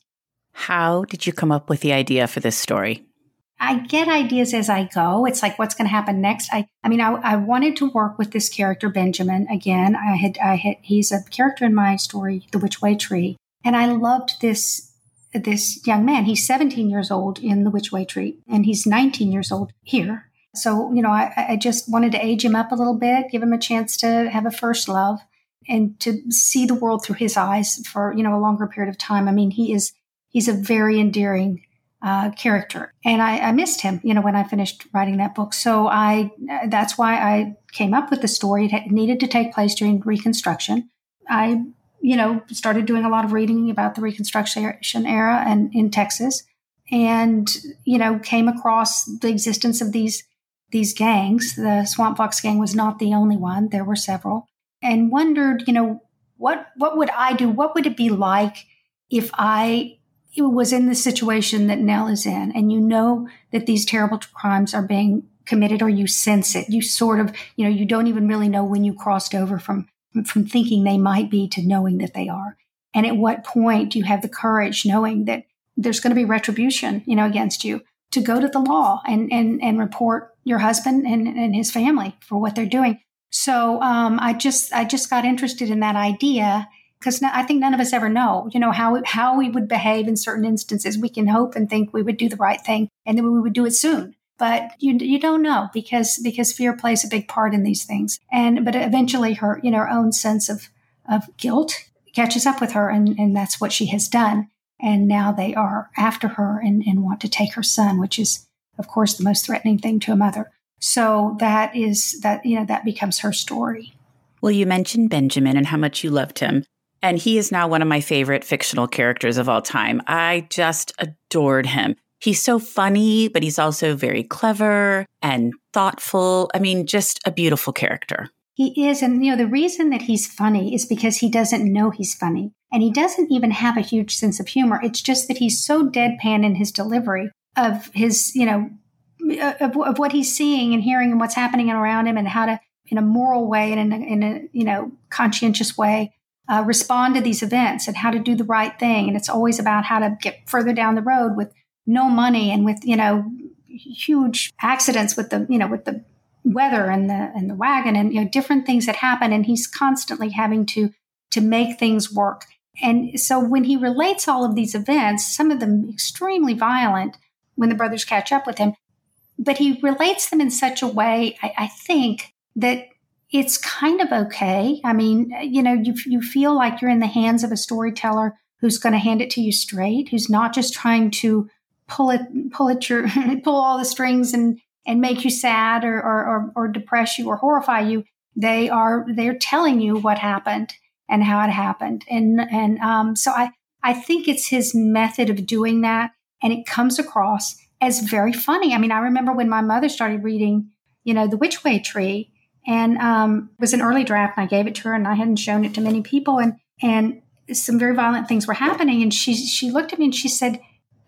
How 0.52 1.06
did 1.06 1.26
you 1.26 1.32
come 1.32 1.52
up 1.52 1.70
with 1.70 1.80
the 1.80 1.94
idea 1.94 2.28
for 2.28 2.42
this 2.42 2.58
story? 2.58 3.06
I 3.58 3.80
get 3.80 4.10
ideas 4.10 4.54
as 4.54 4.70
I 4.70 4.90
go. 4.94 5.26
It's 5.26 5.42
like 5.42 5.58
what's 5.58 5.76
going 5.76 5.86
to 5.86 5.96
happen 5.96 6.20
next. 6.20 6.50
I, 6.52 6.68
I 6.84 6.90
mean, 6.90 7.00
I, 7.00 7.12
I 7.14 7.36
wanted 7.38 7.78
to 7.78 7.90
work 7.90 8.18
with 8.18 8.32
this 8.32 8.50
character 8.50 8.90
Benjamin 8.90 9.48
again. 9.48 9.96
I 9.96 10.16
had, 10.16 10.38
I 10.40 10.56
had, 10.56 10.76
he's 10.82 11.12
a 11.12 11.24
character 11.30 11.66
in 11.66 11.74
my 11.74 11.96
story, 11.96 12.48
The 12.52 12.60
Which 12.60 12.82
Way 12.82 12.96
Tree, 12.96 13.38
and 13.64 13.76
I 13.76 13.86
loved 13.88 14.42
this, 14.42 14.94
this 15.34 15.86
young 15.88 16.06
man. 16.06 16.26
He's 16.26 16.46
17 16.46 16.90
years 16.90 17.12
old 17.12 17.40
in 17.40 17.64
The 17.64 17.70
Which 17.70 17.92
Way 17.92 18.06
Tree, 18.06 18.40
and 18.48 18.66
he's 18.66 18.86
19 18.86 19.32
years 19.32 19.52
old 19.52 19.72
here. 19.84 20.29
So, 20.56 20.92
you 20.94 21.02
know, 21.02 21.10
I, 21.10 21.32
I 21.50 21.56
just 21.56 21.92
wanted 21.92 22.12
to 22.14 22.26
age 22.26 22.44
him 22.44 22.56
up 22.56 22.72
a 22.72 22.76
little 22.76 22.98
bit, 22.98 23.30
give 23.32 23.44
him 23.44 23.54
a 23.54 23.60
chance 23.60 23.96
to 23.98 24.30
have 24.30 24.46
a 24.46 24.52
first 24.52 24.90
love, 24.90 25.20
and 25.68 26.00
to 26.00 26.32
see 26.32 26.66
the 26.66 26.74
world 26.74 27.04
through 27.04 27.18
his 27.18 27.38
eyes 27.38 27.86
for 27.88 28.14
you 28.14 28.24
know 28.24 28.36
a 28.36 28.42
longer 28.42 28.68
period 28.68 28.90
of 28.90 28.98
time. 28.98 29.28
I 29.28 29.32
mean, 29.32 29.52
he 29.52 29.74
is 29.74 29.94
he's 30.30 30.48
a 30.48 30.54
very 30.54 31.00
endearing 31.00 31.64
uh, 32.02 32.32
character. 32.32 32.94
And 33.04 33.22
I, 33.22 33.40
I, 33.40 33.52
missed 33.52 33.82
him, 33.82 34.00
you 34.04 34.14
know, 34.14 34.22
when 34.22 34.36
I 34.36 34.44
finished 34.44 34.86
writing 34.94 35.18
that 35.18 35.36
book. 35.36 35.54
So 35.54 35.88
I, 35.88 36.32
that's 36.68 36.98
why 36.98 37.16
I 37.16 37.58
came 37.74 37.94
up 37.94 38.10
with 38.10 38.22
the 38.22 38.28
story. 38.28 38.70
It 38.72 38.90
needed 38.90 39.20
to 39.20 39.28
take 39.28 39.54
place 39.54 39.76
during 39.76 40.00
Reconstruction. 40.00 40.90
I, 41.28 41.62
you 42.00 42.16
know, 42.16 42.42
started 42.52 42.86
doing 42.86 43.04
a 43.04 43.10
lot 43.10 43.26
of 43.26 43.34
reading 43.34 43.70
about 43.70 43.96
the 43.96 44.02
Reconstruction 44.02 45.06
era 45.06 45.44
and 45.46 45.74
in 45.74 45.92
Texas, 45.92 46.44
and 46.90 47.50
you 47.84 47.98
know, 47.98 48.18
came 48.20 48.48
across 48.48 49.04
the 49.04 49.28
existence 49.28 49.82
of 49.82 49.92
these 49.92 50.24
these 50.72 50.94
gangs. 50.94 51.56
The 51.56 51.86
Swamp 51.86 52.18
Fox 52.18 52.40
gang 52.42 52.60
was 52.60 52.76
not 52.76 53.00
the 53.00 53.14
only 53.14 53.38
one; 53.38 53.70
there 53.70 53.84
were 53.84 53.96
several, 53.96 54.48
and 54.82 55.12
wondered, 55.12 55.64
you 55.68 55.74
know, 55.74 56.04
what 56.38 56.68
what 56.76 56.98
would 56.98 57.10
I 57.12 57.34
do? 57.34 57.50
What 57.50 57.76
would 57.76 57.86
it 57.86 57.98
be 57.98 58.10
like 58.10 58.66
if 59.10 59.30
I 59.34 59.98
was 60.38 60.72
in 60.72 60.88
the 60.88 60.96
situation 60.96 61.68
that 61.68 61.80
Nell 61.80 62.08
is 62.08 62.26
in, 62.26 62.52
and 62.54 62.72
you 62.72 62.80
know 62.80 63.28
that 63.52 63.66
these 63.66 63.86
terrible 63.86 64.20
crimes 64.34 64.74
are 64.74 64.86
being 64.86 65.24
committed, 65.46 65.82
or 65.82 65.90
you 65.90 66.08
sense 66.08 66.56
it, 66.56 66.70
you 66.70 66.82
sort 66.82 67.20
of, 67.20 67.36
you 67.56 67.66
know, 67.66 67.72
you 67.72 67.86
don't 67.86 68.08
even 68.08 68.28
really 68.28 68.48
know 68.48 68.64
when 68.64 68.84
you 68.84 68.94
crossed 68.94 69.34
over 69.36 69.60
from 69.60 69.88
from 70.26 70.46
thinking 70.46 70.84
they 70.84 70.98
might 70.98 71.30
be 71.30 71.48
to 71.48 71.62
knowing 71.62 72.00
that 72.00 72.14
they 72.14 72.28
are. 72.28 72.58
And 72.94 73.06
at 73.06 73.18
what 73.18 73.44
point 73.44 73.92
do 73.92 74.00
you 74.00 74.06
have 74.06 74.22
the 74.22 74.30
courage, 74.30 74.86
knowing 74.86 75.26
that 75.26 75.44
there's 75.78 76.00
going 76.00 76.12
to 76.12 76.16
be 76.16 76.26
retribution, 76.26 77.04
you 77.06 77.16
know, 77.16 77.26
against 77.26 77.64
you, 77.64 77.82
to 78.12 78.22
go 78.22 78.40
to 78.40 78.48
the 78.48 78.60
law 78.60 79.02
and 79.08 79.32
and 79.32 79.62
and 79.62 79.80
report 79.80 80.36
your 80.44 80.60
husband 80.60 81.06
and, 81.06 81.28
and 81.28 81.56
his 81.56 81.72
family 81.72 82.16
for 82.22 82.40
what 82.40 82.56
they're 82.56 82.66
doing. 82.66 83.00
So 83.32 83.82
um, 83.82 84.20
I 84.22 84.34
just 84.34 84.74
I 84.74 84.86
just 84.86 85.10
got 85.10 85.26
interested 85.26 85.70
in 85.70 85.82
that 85.82 85.96
idea 85.96 86.68
because 87.00 87.22
I 87.24 87.44
think 87.44 87.60
none 87.60 87.74
of 87.74 87.80
us 87.80 87.94
ever 87.94 88.10
know, 88.10 88.50
you 88.52 88.60
know, 88.60 88.72
how 88.72 89.02
how 89.06 89.38
we 89.38 89.50
would 89.50 89.68
behave 89.68 90.08
in 90.08 90.18
certain 90.18 90.46
instances. 90.46 90.98
We 90.98 91.10
can 91.10 91.28
hope 91.28 91.56
and 91.56 91.70
think 91.70 91.94
we 91.94 92.02
would 92.02 92.18
do 92.18 92.30
the 92.30 92.36
right 92.36 92.60
thing, 92.60 92.90
and 93.06 93.18
then 93.18 93.32
we 93.32 93.40
would 93.40 93.54
do 93.54 93.66
it 93.66 93.72
soon. 93.72 94.16
But 94.38 94.72
you 94.80 94.94
you 94.96 95.20
don't 95.20 95.42
know 95.42 95.70
because 95.74 96.20
because 96.24 96.52
fear 96.52 96.76
plays 96.76 97.04
a 97.04 97.10
big 97.10 97.28
part 97.28 97.54
in 97.54 97.64
these 97.64 97.84
things. 97.84 98.20
And 98.32 98.66
but 98.66 98.76
eventually, 98.76 99.34
her 99.36 99.60
you 99.64 99.72
know 99.72 99.80
her 99.80 99.90
own 99.90 100.12
sense 100.12 100.50
of 100.50 100.70
of 101.08 101.26
guilt 101.38 101.74
catches 102.14 102.46
up 102.46 102.60
with 102.60 102.72
her, 102.72 102.90
and 102.90 103.18
and 103.20 103.36
that's 103.36 103.62
what 103.62 103.72
she 103.72 103.88
has 103.88 104.08
done. 104.08 104.50
And 104.82 105.08
now 105.08 105.32
they 105.32 105.54
are 105.54 105.90
after 105.98 106.30
her 106.30 106.60
and, 106.64 106.84
and 106.86 107.04
want 107.04 107.22
to 107.22 107.30
take 107.30 107.54
her 107.54 107.64
son, 107.64 108.00
which 108.00 108.18
is 108.18 108.48
of 108.78 108.88
course 108.88 109.16
the 109.16 109.24
most 109.24 109.46
threatening 109.46 109.78
thing 109.78 110.00
to 110.02 110.12
a 110.12 110.16
mother. 110.16 110.52
So 110.80 111.36
that 111.40 111.76
is 111.76 112.20
that 112.22 112.46
you 112.46 112.58
know 112.58 112.66
that 112.66 112.86
becomes 112.86 113.20
her 113.20 113.34
story. 113.34 113.94
Well, 114.42 114.52
you 114.52 114.66
mentioned 114.66 115.10
Benjamin 115.10 115.58
and 115.58 115.68
how 115.68 115.78
much 115.78 116.04
you 116.04 116.10
loved 116.10 116.40
him. 116.40 116.64
And 117.02 117.18
he 117.18 117.38
is 117.38 117.52
now 117.52 117.68
one 117.68 117.82
of 117.82 117.88
my 117.88 118.02
favorite 118.02 118.44
fictional 118.44 118.88
characters 118.88 119.38
of 119.38 119.50
all 119.50 119.62
time. 119.62 120.02
I 120.08 120.48
just 120.50 120.94
adored 121.00 121.66
him. 121.66 121.96
He's 122.22 122.42
so 122.42 122.60
funny, 122.60 123.30
but 123.30 123.44
he's 123.44 123.60
also 123.60 123.96
very 123.96 124.24
clever 124.24 125.06
and 125.22 125.54
thoughtful. 125.72 126.52
I 126.54 126.60
mean, 126.60 126.86
just 126.86 127.20
a 127.26 127.32
beautiful 127.32 127.72
character. 127.72 128.30
He 128.60 128.90
is. 128.90 129.02
And, 129.02 129.24
you 129.24 129.32
know, 129.32 129.38
the 129.38 129.48
reason 129.48 129.90
that 129.92 130.02
he's 130.02 130.28
funny 130.28 130.76
is 130.76 130.86
because 130.86 131.16
he 131.16 131.30
doesn't 131.30 131.64
know 131.64 131.92
he's 131.92 132.14
funny. 132.14 132.52
And 132.74 132.84
he 132.84 132.92
doesn't 132.92 133.32
even 133.32 133.52
have 133.52 133.78
a 133.78 133.82
huge 133.82 134.18
sense 134.18 134.38
of 134.42 134.50
humor. 134.50 134.82
It's 134.84 135.02
just 135.02 135.30
that 135.30 135.38
he's 135.38 135.64
so 135.64 135.90
deadpan 135.90 136.44
in 136.44 136.56
his 136.56 136.70
delivery 136.70 137.32
of 137.56 137.90
his, 137.94 138.36
you 138.36 138.46
know, 138.46 138.70
of, 139.62 139.78
of 139.78 139.98
what 139.98 140.12
he's 140.12 140.36
seeing 140.36 140.74
and 140.74 140.84
hearing 140.84 141.12
and 141.12 141.22
what's 141.22 141.36
happening 141.36 141.70
around 141.70 142.08
him 142.08 142.18
and 142.18 142.28
how 142.28 142.48
to, 142.48 142.60
in 142.88 142.98
a 142.98 143.02
moral 143.02 143.48
way 143.48 143.72
and 143.72 143.80
in 143.80 143.94
a, 143.94 144.06
in 144.06 144.24
a 144.24 144.42
you 144.52 144.66
know, 144.66 144.92
conscientious 145.10 145.78
way, 145.78 146.14
uh, 146.50 146.62
respond 146.68 147.16
to 147.16 147.22
these 147.22 147.42
events 147.42 147.88
and 147.88 147.96
how 147.96 148.12
to 148.12 148.20
do 148.20 148.36
the 148.36 148.44
right 148.44 148.78
thing. 148.78 149.08
And 149.08 149.16
it's 149.16 149.30
always 149.30 149.58
about 149.58 149.86
how 149.86 150.00
to 150.00 150.18
get 150.20 150.50
further 150.50 150.74
down 150.74 150.96
the 150.96 151.02
road 151.02 151.38
with 151.38 151.54
no 151.88 152.10
money 152.10 152.52
and 152.52 152.66
with, 152.66 152.84
you 152.84 152.98
know, 152.98 153.24
huge 153.70 154.52
accidents 154.62 155.16
with 155.16 155.30
the, 155.30 155.48
you 155.50 155.58
know, 155.58 155.68
with 155.68 155.86
the 155.86 156.04
weather 156.44 156.90
and 156.90 157.10
the 157.10 157.32
and 157.36 157.50
the 157.50 157.56
wagon 157.56 157.96
and 157.96 158.14
you 158.14 158.22
know 158.22 158.30
different 158.30 158.66
things 158.66 158.86
that 158.86 158.98
happen 158.98 159.34
and 159.34 159.46
he's 159.46 159.68
constantly 159.68 160.30
having 160.30 160.66
to 160.66 160.92
to 161.32 161.42
make 161.42 161.78
things 161.78 162.12
work. 162.12 162.46
And 162.82 163.20
so 163.20 163.40
when 163.40 163.66
he 163.66 163.76
relates 163.76 164.28
all 164.28 164.46
of 164.46 164.56
these 164.56 164.74
events 164.74 165.36
some 165.36 165.52
of 165.52 165.60
them 165.60 165.90
extremely 165.90 166.54
violent 166.54 167.18
when 167.56 167.70
the 167.70 167.76
brothers 167.76 168.06
catch 168.06 168.32
up 168.32 168.48
with 168.48 168.58
him 168.58 168.74
but 169.38 169.58
he 169.58 169.80
relates 169.82 170.30
them 170.30 170.42
in 170.42 170.52
such 170.52 170.82
a 170.82 170.88
way 170.88 171.38
i, 171.44 171.54
I 171.58 171.68
think 171.68 172.34
that 172.56 172.88
it's 173.32 173.58
kind 173.58 174.02
of 174.02 174.12
okay. 174.12 174.82
I 174.84 174.94
mean 174.94 175.34
you 175.42 175.62
know 175.62 175.74
you, 175.74 175.94
you 176.06 176.22
feel 176.22 176.56
like 176.56 176.82
you're 176.82 176.92
in 176.92 177.00
the 177.00 177.08
hands 177.08 177.44
of 177.44 177.52
a 177.52 177.58
storyteller 177.58 178.36
who's 178.60 178.78
going 178.78 178.94
to 178.94 179.00
hand 179.00 179.22
it 179.22 179.30
to 179.32 179.42
you 179.42 179.52
straight 179.52 180.10
who's 180.10 180.30
not 180.30 180.54
just 180.54 180.74
trying 180.74 181.12
to 181.12 181.50
pull 181.88 182.12
it 182.12 182.22
pull 182.52 182.70
it 182.70 182.90
your 182.90 183.08
pull 183.44 183.56
all 183.56 183.78
the 183.78 183.86
strings 183.86 184.34
and 184.34 184.60
and 184.90 185.00
make 185.00 185.24
you 185.24 185.30
sad 185.30 185.86
or, 185.86 186.02
or, 186.02 186.26
or, 186.26 186.52
or 186.56 186.68
depress 186.68 187.20
you 187.20 187.28
or 187.28 187.38
horrify 187.38 187.80
you. 187.80 188.04
They 188.36 188.70
are 188.70 189.06
they're 189.16 189.38
telling 189.38 189.80
you 189.80 189.98
what 189.98 190.18
happened 190.18 190.74
and 191.08 191.24
how 191.24 191.46
it 191.46 191.52
happened. 191.52 192.04
And 192.10 192.42
and 192.42 192.80
um, 192.80 193.16
so 193.16 193.32
I 193.32 193.52
I 193.84 193.94
think 193.94 194.28
it's 194.28 194.48
his 194.48 194.74
method 194.74 195.30
of 195.30 195.46
doing 195.46 195.82
that, 195.82 196.12
and 196.42 196.52
it 196.52 196.66
comes 196.66 196.98
across 196.98 197.56
as 197.80 198.00
very 198.00 198.34
funny. 198.34 198.74
I 198.74 198.80
mean, 198.80 198.92
I 198.92 199.00
remember 199.00 199.32
when 199.32 199.48
my 199.48 199.62
mother 199.62 199.90
started 199.90 200.24
reading, 200.24 200.72
you 201.04 201.14
know, 201.14 201.28
The 201.28 201.38
Which 201.38 201.64
Way 201.64 201.80
Tree, 201.80 202.32
and 202.66 202.98
um, 202.98 203.52
it 203.60 203.62
was 203.62 203.74
an 203.74 203.82
early 203.82 204.04
draft, 204.04 204.38
and 204.38 204.46
I 204.46 204.48
gave 204.48 204.66
it 204.66 204.76
to 204.76 204.84
her, 204.90 204.96
and 204.96 205.08
I 205.08 205.14
hadn't 205.14 205.38
shown 205.38 205.66
it 205.66 205.76
to 205.76 205.82
many 205.82 206.02
people, 206.02 206.40
and 206.40 206.56
and 206.82 207.22
some 207.54 207.78
very 207.78 207.96
violent 207.96 208.28
things 208.28 208.48
were 208.48 208.56
happening, 208.56 209.04
and 209.04 209.14
she 209.14 209.36
she 209.36 209.70
looked 209.70 209.94
at 209.94 210.00
me 210.00 210.06
and 210.06 210.16
she 210.16 210.30
said, 210.30 210.60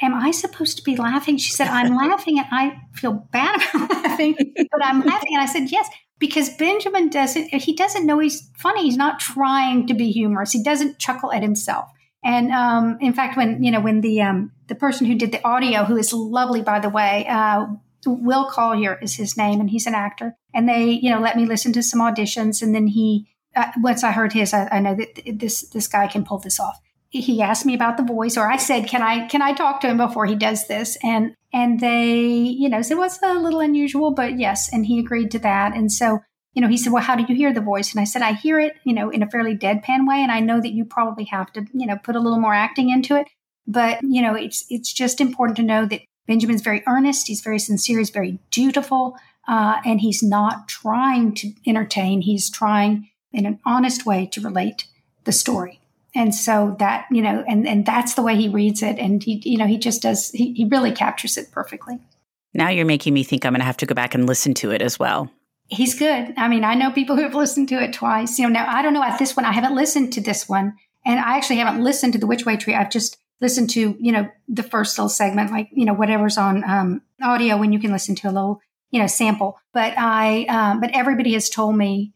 am 0.01 0.13
I 0.13 0.31
supposed 0.31 0.77
to 0.77 0.83
be 0.83 0.95
laughing? 0.95 1.37
She 1.37 1.51
said, 1.51 1.67
I'm 1.67 1.95
laughing 1.95 2.39
and 2.39 2.47
I 2.51 2.81
feel 2.93 3.13
bad 3.31 3.61
about 3.73 3.89
laughing, 4.03 4.35
but 4.55 4.83
I'm 4.83 5.01
laughing. 5.01 5.29
And 5.33 5.41
I 5.41 5.45
said, 5.45 5.71
yes, 5.71 5.89
because 6.19 6.49
Benjamin 6.49 7.09
doesn't, 7.09 7.49
he 7.53 7.75
doesn't 7.75 8.05
know 8.05 8.19
he's 8.19 8.49
funny. 8.57 8.83
He's 8.83 8.97
not 8.97 9.19
trying 9.19 9.87
to 9.87 9.93
be 9.93 10.11
humorous. 10.11 10.51
He 10.51 10.63
doesn't 10.63 10.99
chuckle 10.99 11.31
at 11.31 11.43
himself. 11.43 11.89
And 12.23 12.51
um, 12.51 12.97
in 13.01 13.13
fact, 13.13 13.35
when, 13.37 13.63
you 13.63 13.71
know, 13.71 13.81
when 13.81 14.01
the, 14.01 14.21
um, 14.21 14.51
the 14.67 14.75
person 14.75 15.07
who 15.07 15.15
did 15.15 15.31
the 15.31 15.45
audio, 15.45 15.83
who 15.83 15.97
is 15.97 16.13
lovely, 16.13 16.61
by 16.61 16.79
the 16.79 16.89
way, 16.89 17.25
uh, 17.27 17.65
Will 18.05 18.45
Collier 18.45 18.97
is 19.01 19.15
his 19.15 19.37
name, 19.37 19.59
and 19.59 19.69
he's 19.69 19.85
an 19.85 19.93
actor. 19.93 20.35
And 20.53 20.67
they, 20.67 20.89
you 20.89 21.09
know, 21.09 21.19
let 21.19 21.37
me 21.37 21.45
listen 21.45 21.71
to 21.73 21.83
some 21.83 21.99
auditions. 21.99 22.61
And 22.61 22.73
then 22.73 22.87
he, 22.87 23.27
uh, 23.55 23.71
once 23.77 24.03
I 24.03 24.11
heard 24.11 24.33
his, 24.33 24.53
I, 24.53 24.67
I 24.71 24.79
know 24.79 24.95
that 24.95 25.21
this, 25.39 25.69
this 25.69 25.87
guy 25.87 26.07
can 26.07 26.23
pull 26.23 26.39
this 26.39 26.59
off 26.59 26.79
he 27.11 27.41
asked 27.41 27.65
me 27.65 27.75
about 27.75 27.97
the 27.97 28.03
voice 28.03 28.37
or 28.37 28.49
I 28.49 28.55
said, 28.55 28.87
can 28.87 29.01
I, 29.01 29.27
can 29.27 29.41
I 29.41 29.51
talk 29.51 29.81
to 29.81 29.87
him 29.87 29.97
before 29.97 30.25
he 30.25 30.35
does 30.35 30.67
this? 30.67 30.97
And, 31.03 31.35
and 31.53 31.81
they, 31.81 32.15
you 32.15 32.69
know, 32.69 32.81
said, 32.81 32.97
well, 32.97 33.05
it's 33.05 33.19
a 33.21 33.33
little 33.33 33.59
unusual, 33.59 34.11
but 34.11 34.39
yes. 34.39 34.71
And 34.71 34.85
he 34.85 34.99
agreed 34.99 35.29
to 35.31 35.39
that. 35.39 35.75
And 35.75 35.91
so, 35.91 36.19
you 36.53 36.61
know, 36.61 36.69
he 36.69 36.77
said, 36.77 36.93
well, 36.93 37.03
how 37.03 37.15
do 37.15 37.25
you 37.27 37.35
hear 37.35 37.53
the 37.53 37.59
voice? 37.59 37.91
And 37.91 37.99
I 37.99 38.05
said, 38.05 38.21
I 38.21 38.31
hear 38.31 38.59
it, 38.59 38.75
you 38.85 38.93
know, 38.93 39.09
in 39.09 39.23
a 39.23 39.29
fairly 39.29 39.57
deadpan 39.57 40.07
way. 40.07 40.21
And 40.21 40.31
I 40.31 40.39
know 40.39 40.61
that 40.61 40.71
you 40.71 40.85
probably 40.85 41.25
have 41.25 41.51
to, 41.53 41.65
you 41.73 41.85
know, 41.85 41.97
put 41.97 42.15
a 42.15 42.19
little 42.19 42.39
more 42.39 42.53
acting 42.53 42.89
into 42.89 43.17
it. 43.17 43.27
But, 43.67 43.99
you 44.03 44.21
know, 44.21 44.33
it's, 44.33 44.65
it's 44.69 44.93
just 44.93 45.19
important 45.19 45.57
to 45.57 45.63
know 45.63 45.85
that 45.85 46.01
Benjamin's 46.27 46.61
very 46.61 46.81
earnest. 46.87 47.27
He's 47.27 47.41
very 47.41 47.59
sincere. 47.59 47.99
He's 47.99 48.09
very 48.09 48.39
dutiful. 48.51 49.17
Uh, 49.49 49.81
and 49.85 49.99
he's 49.99 50.23
not 50.23 50.69
trying 50.69 51.33
to 51.35 51.51
entertain. 51.67 52.21
He's 52.21 52.49
trying 52.49 53.09
in 53.33 53.45
an 53.45 53.59
honest 53.65 54.05
way 54.05 54.27
to 54.27 54.39
relate 54.39 54.85
the 55.25 55.31
story 55.33 55.80
and 56.13 56.35
so 56.35 56.75
that 56.79 57.05
you 57.11 57.21
know 57.21 57.43
and 57.47 57.67
and 57.67 57.85
that's 57.85 58.15
the 58.15 58.21
way 58.21 58.35
he 58.35 58.49
reads 58.49 58.83
it. 58.83 58.97
And 58.99 59.23
he 59.23 59.41
you 59.45 59.57
know 59.57 59.67
he 59.67 59.77
just 59.77 60.01
does 60.01 60.29
he, 60.31 60.53
he 60.53 60.65
really 60.65 60.91
captures 60.91 61.37
it 61.37 61.51
perfectly. 61.51 61.99
Now 62.53 62.69
you're 62.69 62.85
making 62.85 63.13
me 63.13 63.23
think 63.23 63.45
i'm 63.45 63.53
going 63.53 63.61
to 63.61 63.65
have 63.65 63.77
to 63.77 63.85
go 63.85 63.95
back 63.95 64.13
and 64.13 64.27
listen 64.27 64.53
to 64.55 64.71
it 64.71 64.81
as 64.81 64.99
well. 64.99 65.31
He's 65.67 65.97
good. 65.97 66.33
I 66.37 66.47
mean 66.47 66.63
i 66.63 66.73
know 66.73 66.91
people 66.91 67.15
who 67.15 67.23
have 67.23 67.35
listened 67.35 67.69
to 67.69 67.81
it 67.81 67.93
twice. 67.93 68.37
You 68.37 68.47
know 68.47 68.53
now 68.53 68.67
i 68.69 68.81
don't 68.81 68.93
know 68.93 69.03
at 69.03 69.19
this 69.19 69.35
one 69.35 69.45
i 69.45 69.51
haven't 69.51 69.75
listened 69.75 70.13
to 70.13 70.21
this 70.21 70.49
one. 70.49 70.75
And 71.05 71.19
i 71.19 71.37
actually 71.37 71.57
haven't 71.57 71.83
listened 71.83 72.13
to 72.13 72.19
the 72.19 72.27
which 72.27 72.45
way 72.45 72.57
tree. 72.57 72.75
I've 72.75 72.91
just 72.91 73.17
listened 73.39 73.69
to 73.71 73.95
you 73.99 74.11
know 74.11 74.29
the 74.47 74.63
first 74.63 74.97
little 74.97 75.09
segment 75.09 75.51
like 75.51 75.69
you 75.71 75.85
know 75.85 75.93
whatever's 75.93 76.37
on 76.37 76.69
um, 76.69 77.01
audio 77.21 77.57
when 77.57 77.73
you 77.73 77.79
can 77.79 77.91
listen 77.91 78.15
to 78.15 78.29
a 78.29 78.31
little 78.31 78.61
you 78.91 78.99
know 78.99 79.07
sample. 79.07 79.57
But 79.73 79.93
i 79.97 80.43
um, 80.45 80.81
but 80.81 80.91
everybody 80.93 81.33
has 81.33 81.49
told 81.49 81.77
me 81.77 82.13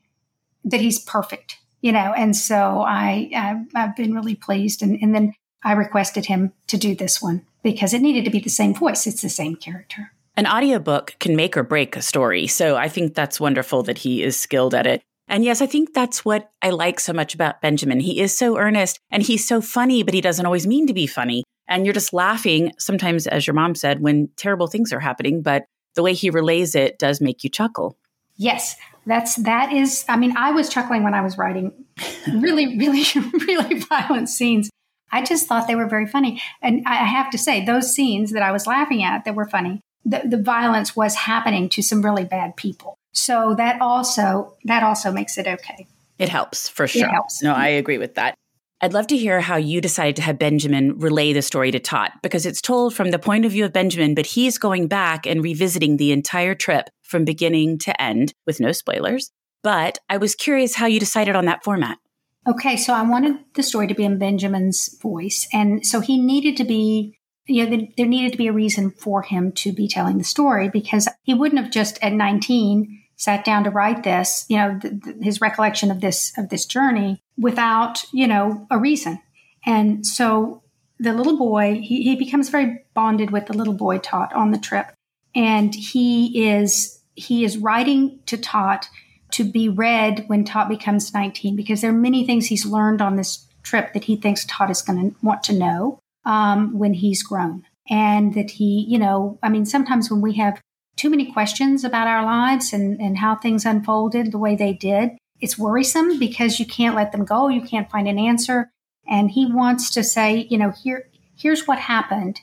that 0.66 0.82
he's 0.82 1.00
perfect 1.00 1.60
you 1.86 1.92
know, 1.92 2.16
and 2.18 2.36
so 2.36 2.82
I, 2.82 3.30
I've, 3.36 3.68
I've 3.76 3.96
been 3.96 4.16
really 4.16 4.34
pleased. 4.34 4.82
And, 4.82 4.98
and 5.04 5.14
then 5.14 5.36
I 5.64 5.74
requested 5.74 6.26
him 6.26 6.52
to 6.66 6.78
do 6.78 6.96
this 6.96 7.22
one 7.22 7.46
because 7.62 7.94
it 7.94 8.02
needed 8.02 8.26
to 8.26 8.32
be 8.32 8.40
the 8.40 8.50
same 8.50 8.74
voice. 8.74 9.06
It's 9.06 9.22
the 9.22 9.30
same 9.30 9.56
character. 9.56 10.12
An 10.36 10.48
audiobook 10.48 11.16
can 11.20 11.36
make 11.36 11.56
or 11.56 11.62
break 11.62 11.96
a 11.96 12.02
story. 12.02 12.48
So 12.48 12.76
I 12.76 12.90
think 12.90 13.14
that's 13.14 13.40
wonderful 13.40 13.84
that 13.84 14.00
he 14.00 14.24
is 14.24 14.36
skilled 14.36 14.74
at 14.74 14.88
it. 14.88 15.04
And 15.28 15.46
yes, 15.46 15.62
I 15.62 15.68
think 15.68 15.94
that's 15.94 16.26
what 16.26 16.50
I 16.64 16.72
like 16.72 17.00
so 17.00 17.14
much 17.14 17.36
about 17.36 17.62
Benjamin. 17.62 18.00
He 18.00 18.20
is 18.20 18.36
so 18.36 18.58
earnest 18.58 18.98
and 19.12 19.22
he's 19.22 19.48
so 19.48 19.62
funny, 19.62 20.02
but 20.02 20.16
he 20.16 20.22
doesn't 20.22 20.46
always 20.48 20.66
mean 20.66 20.88
to 20.88 20.94
be 20.94 21.06
funny. 21.06 21.44
And 21.68 21.86
you're 21.86 21.94
just 21.94 22.14
laughing 22.14 22.72
sometimes, 22.80 23.28
as 23.28 23.46
your 23.46 23.54
mom 23.54 23.76
said, 23.76 24.02
when 24.02 24.30
terrible 24.38 24.66
things 24.66 24.92
are 24.92 25.00
happening. 25.00 25.44
But 25.44 25.66
the 25.94 26.02
way 26.02 26.14
he 26.14 26.32
relays 26.32 26.74
it 26.74 26.98
does 26.98 27.22
make 27.22 27.44
you 27.44 27.52
chuckle. 27.52 27.96
Yes, 28.38 28.76
that's 29.06 29.36
that 29.38 29.72
is 29.72 30.06
i 30.10 30.18
mean 30.18 30.36
i 30.38 30.52
was 30.52 30.70
chuckling 30.70 31.04
when 31.04 31.14
i 31.14 31.22
was 31.22 31.38
writing 31.38 31.72
really 32.34 32.78
really 32.78 33.04
really 33.48 33.80
violent 33.80 34.30
scenes. 34.30 34.70
I 35.12 35.24
just 35.24 35.48
thought 35.48 35.68
they 35.68 35.76
were 35.76 35.88
very 35.88 36.08
funny. 36.08 36.42
And 36.62 36.84
i 36.86 36.96
have 36.96 37.30
to 37.32 37.38
say 37.38 37.64
those 37.66 37.94
scenes 37.94 38.32
that 38.32 38.44
i 38.44 38.52
was 38.52 38.68
laughing 38.68 39.04
at 39.04 39.26
that 39.26 39.36
were 39.36 39.48
funny 39.48 39.82
the, 40.06 40.22
the 40.26 40.42
violence 40.42 40.96
was 40.96 41.16
happening 41.16 41.68
to 41.70 41.82
some 41.82 42.04
really 42.04 42.24
bad 42.24 42.56
people. 42.56 42.96
So 43.14 43.56
that 43.58 43.82
also 43.82 44.54
that 44.66 44.84
also 44.84 45.12
makes 45.12 45.38
it 45.38 45.48
okay. 45.48 45.88
It 46.20 46.30
helps 46.30 46.70
for 46.70 46.88
sure. 46.88 47.08
it 47.08 47.12
helps. 47.12 47.42
no 47.42 47.54
i 47.54 47.68
agree 47.68 47.98
with 47.98 48.16
that. 48.16 48.36
I'd 48.82 48.94
love 48.94 49.08
to 49.08 49.18
hear 49.18 49.40
how 49.40 49.56
you 49.56 49.80
decided 49.80 50.18
to 50.18 50.22
have 50.22 50.38
Benjamin 50.38 51.00
relay 51.00 51.32
the 51.32 51.42
story 51.42 51.72
to 51.72 51.80
Tot 51.80 52.12
because 52.22 52.46
it's 52.46 52.62
told 52.62 52.94
from 52.94 53.12
the 53.12 53.18
point 53.18 53.46
of 53.46 53.54
view 53.54 53.64
of 53.64 53.72
Benjamin, 53.72 54.16
but 54.16 54.26
he's 54.26 54.58
going 54.58 54.88
back 54.88 55.26
and 55.26 55.42
revisiting 55.42 55.96
the 55.96 56.12
entire 56.12 56.54
trip 56.54 56.90
from 57.06 57.26
beginning 57.26 57.78
to 57.80 58.02
end 58.02 58.34
with 58.46 58.60
no 58.60 58.72
spoilers. 58.72 59.32
But 59.64 60.00
I 60.10 60.18
was 60.18 60.36
curious 60.36 60.76
how 60.76 60.86
you 60.86 61.00
decided 61.00 61.36
on 61.36 61.46
that 61.46 61.64
format. 61.64 61.98
Okay, 62.48 62.78
so 62.78 62.94
I 62.94 63.02
wanted 63.02 63.38
the 63.56 63.64
story 63.64 63.88
to 63.88 63.96
be 63.96 64.06
in 64.06 64.20
Benjamin's 64.20 64.98
voice. 65.02 65.48
And 65.52 65.86
so 65.86 66.00
he 66.00 66.20
needed 66.20 66.58
to 66.58 66.64
be, 66.64 67.18
you 67.48 67.68
know, 67.68 67.88
there 67.98 68.06
needed 68.06 68.34
to 68.34 68.38
be 68.38 68.48
a 68.48 68.54
reason 68.54 68.92
for 68.92 69.24
him 69.24 69.52
to 69.54 69.72
be 69.72 69.88
telling 69.88 70.20
the 70.20 70.24
story 70.24 70.70
because 70.70 71.08
he 71.24 71.34
wouldn't 71.34 71.62
have 71.62 71.72
just 71.72 71.98
at 72.04 72.14
19 72.14 73.02
sat 73.16 73.46
down 73.46 73.64
to 73.64 73.70
write 73.70 74.04
this, 74.04 74.46
you 74.50 74.58
know, 74.58 74.78
th- 74.80 74.94
th- 75.04 75.16
his 75.22 75.42
recollection 75.42 75.90
of 75.90 76.02
this 76.02 76.38
of 76.38 76.50
this 76.50 76.66
journey 76.66 77.22
without, 77.38 78.04
you 78.12 78.28
know, 78.28 78.68
a 78.70 78.78
reason. 78.78 79.20
And 79.66 80.06
so 80.06 80.62
the 81.00 81.14
little 81.14 81.38
boy, 81.38 81.82
he, 81.82 82.04
he 82.04 82.16
becomes 82.16 82.50
very 82.50 82.86
bonded 82.94 83.32
with 83.32 83.48
the 83.48 83.54
little 83.54 83.74
boy 83.74 83.98
Tot 83.98 84.34
on 84.34 84.52
the 84.52 84.58
trip. 84.58 84.95
And 85.36 85.76
he 85.76 86.48
is 86.48 87.02
he 87.16 87.44
is 87.44 87.58
writing 87.58 88.20
to 88.26 88.38
Tot 88.38 88.90
to 89.32 89.44
be 89.44 89.70
read 89.70 90.26
when 90.28 90.44
Tot 90.44 90.70
becomes 90.70 91.14
19 91.14 91.56
because 91.56 91.82
there 91.82 91.92
are 91.92 91.94
many 91.94 92.26
things 92.26 92.48
he's 92.48 92.66
learned 92.66 93.02
on 93.02 93.16
this 93.16 93.46
trip 93.64 93.94
that 93.94 94.06
he 94.06 94.16
thinks 94.16 94.46
Tot 94.46 94.70
is 94.70 94.82
going 94.82 95.12
to 95.12 95.16
want 95.22 95.44
to 95.44 95.54
know 95.54 96.00
um, 96.26 96.78
when 96.78 96.94
he's 96.94 97.24
grown. 97.24 97.64
And 97.90 98.34
that 98.34 98.52
he, 98.52 98.86
you 98.88 98.98
know, 98.98 99.38
I 99.44 99.50
mean, 99.50 99.66
sometimes 99.66 100.10
when 100.10 100.22
we 100.22 100.34
have 100.36 100.60
too 100.96 101.10
many 101.10 101.32
questions 101.32 101.84
about 101.84 102.08
our 102.08 102.24
lives 102.24 102.74
and, 102.74 103.00
and 103.00 103.18
how 103.18 103.36
things 103.36 103.66
unfolded 103.66 104.32
the 104.32 104.38
way 104.38 104.56
they 104.56 104.74
did. 104.74 105.12
It's 105.42 105.58
worrisome 105.58 106.18
because 106.18 106.60
you 106.60 106.66
can't 106.66 106.96
let 106.96 107.12
them 107.12 107.26
go. 107.26 107.50
You 107.50 107.62
can't 107.62 107.92
find 107.92 108.08
an 108.08 108.18
answer. 108.18 108.72
And 109.08 109.30
he 109.30 109.46
wants 109.46 109.90
to 109.92 110.04
say, 110.04 110.48
you 110.50 110.58
know, 110.58 110.72
here, 110.72 111.10
here's 111.38 111.68
what 111.68 111.80
happened 111.80 112.40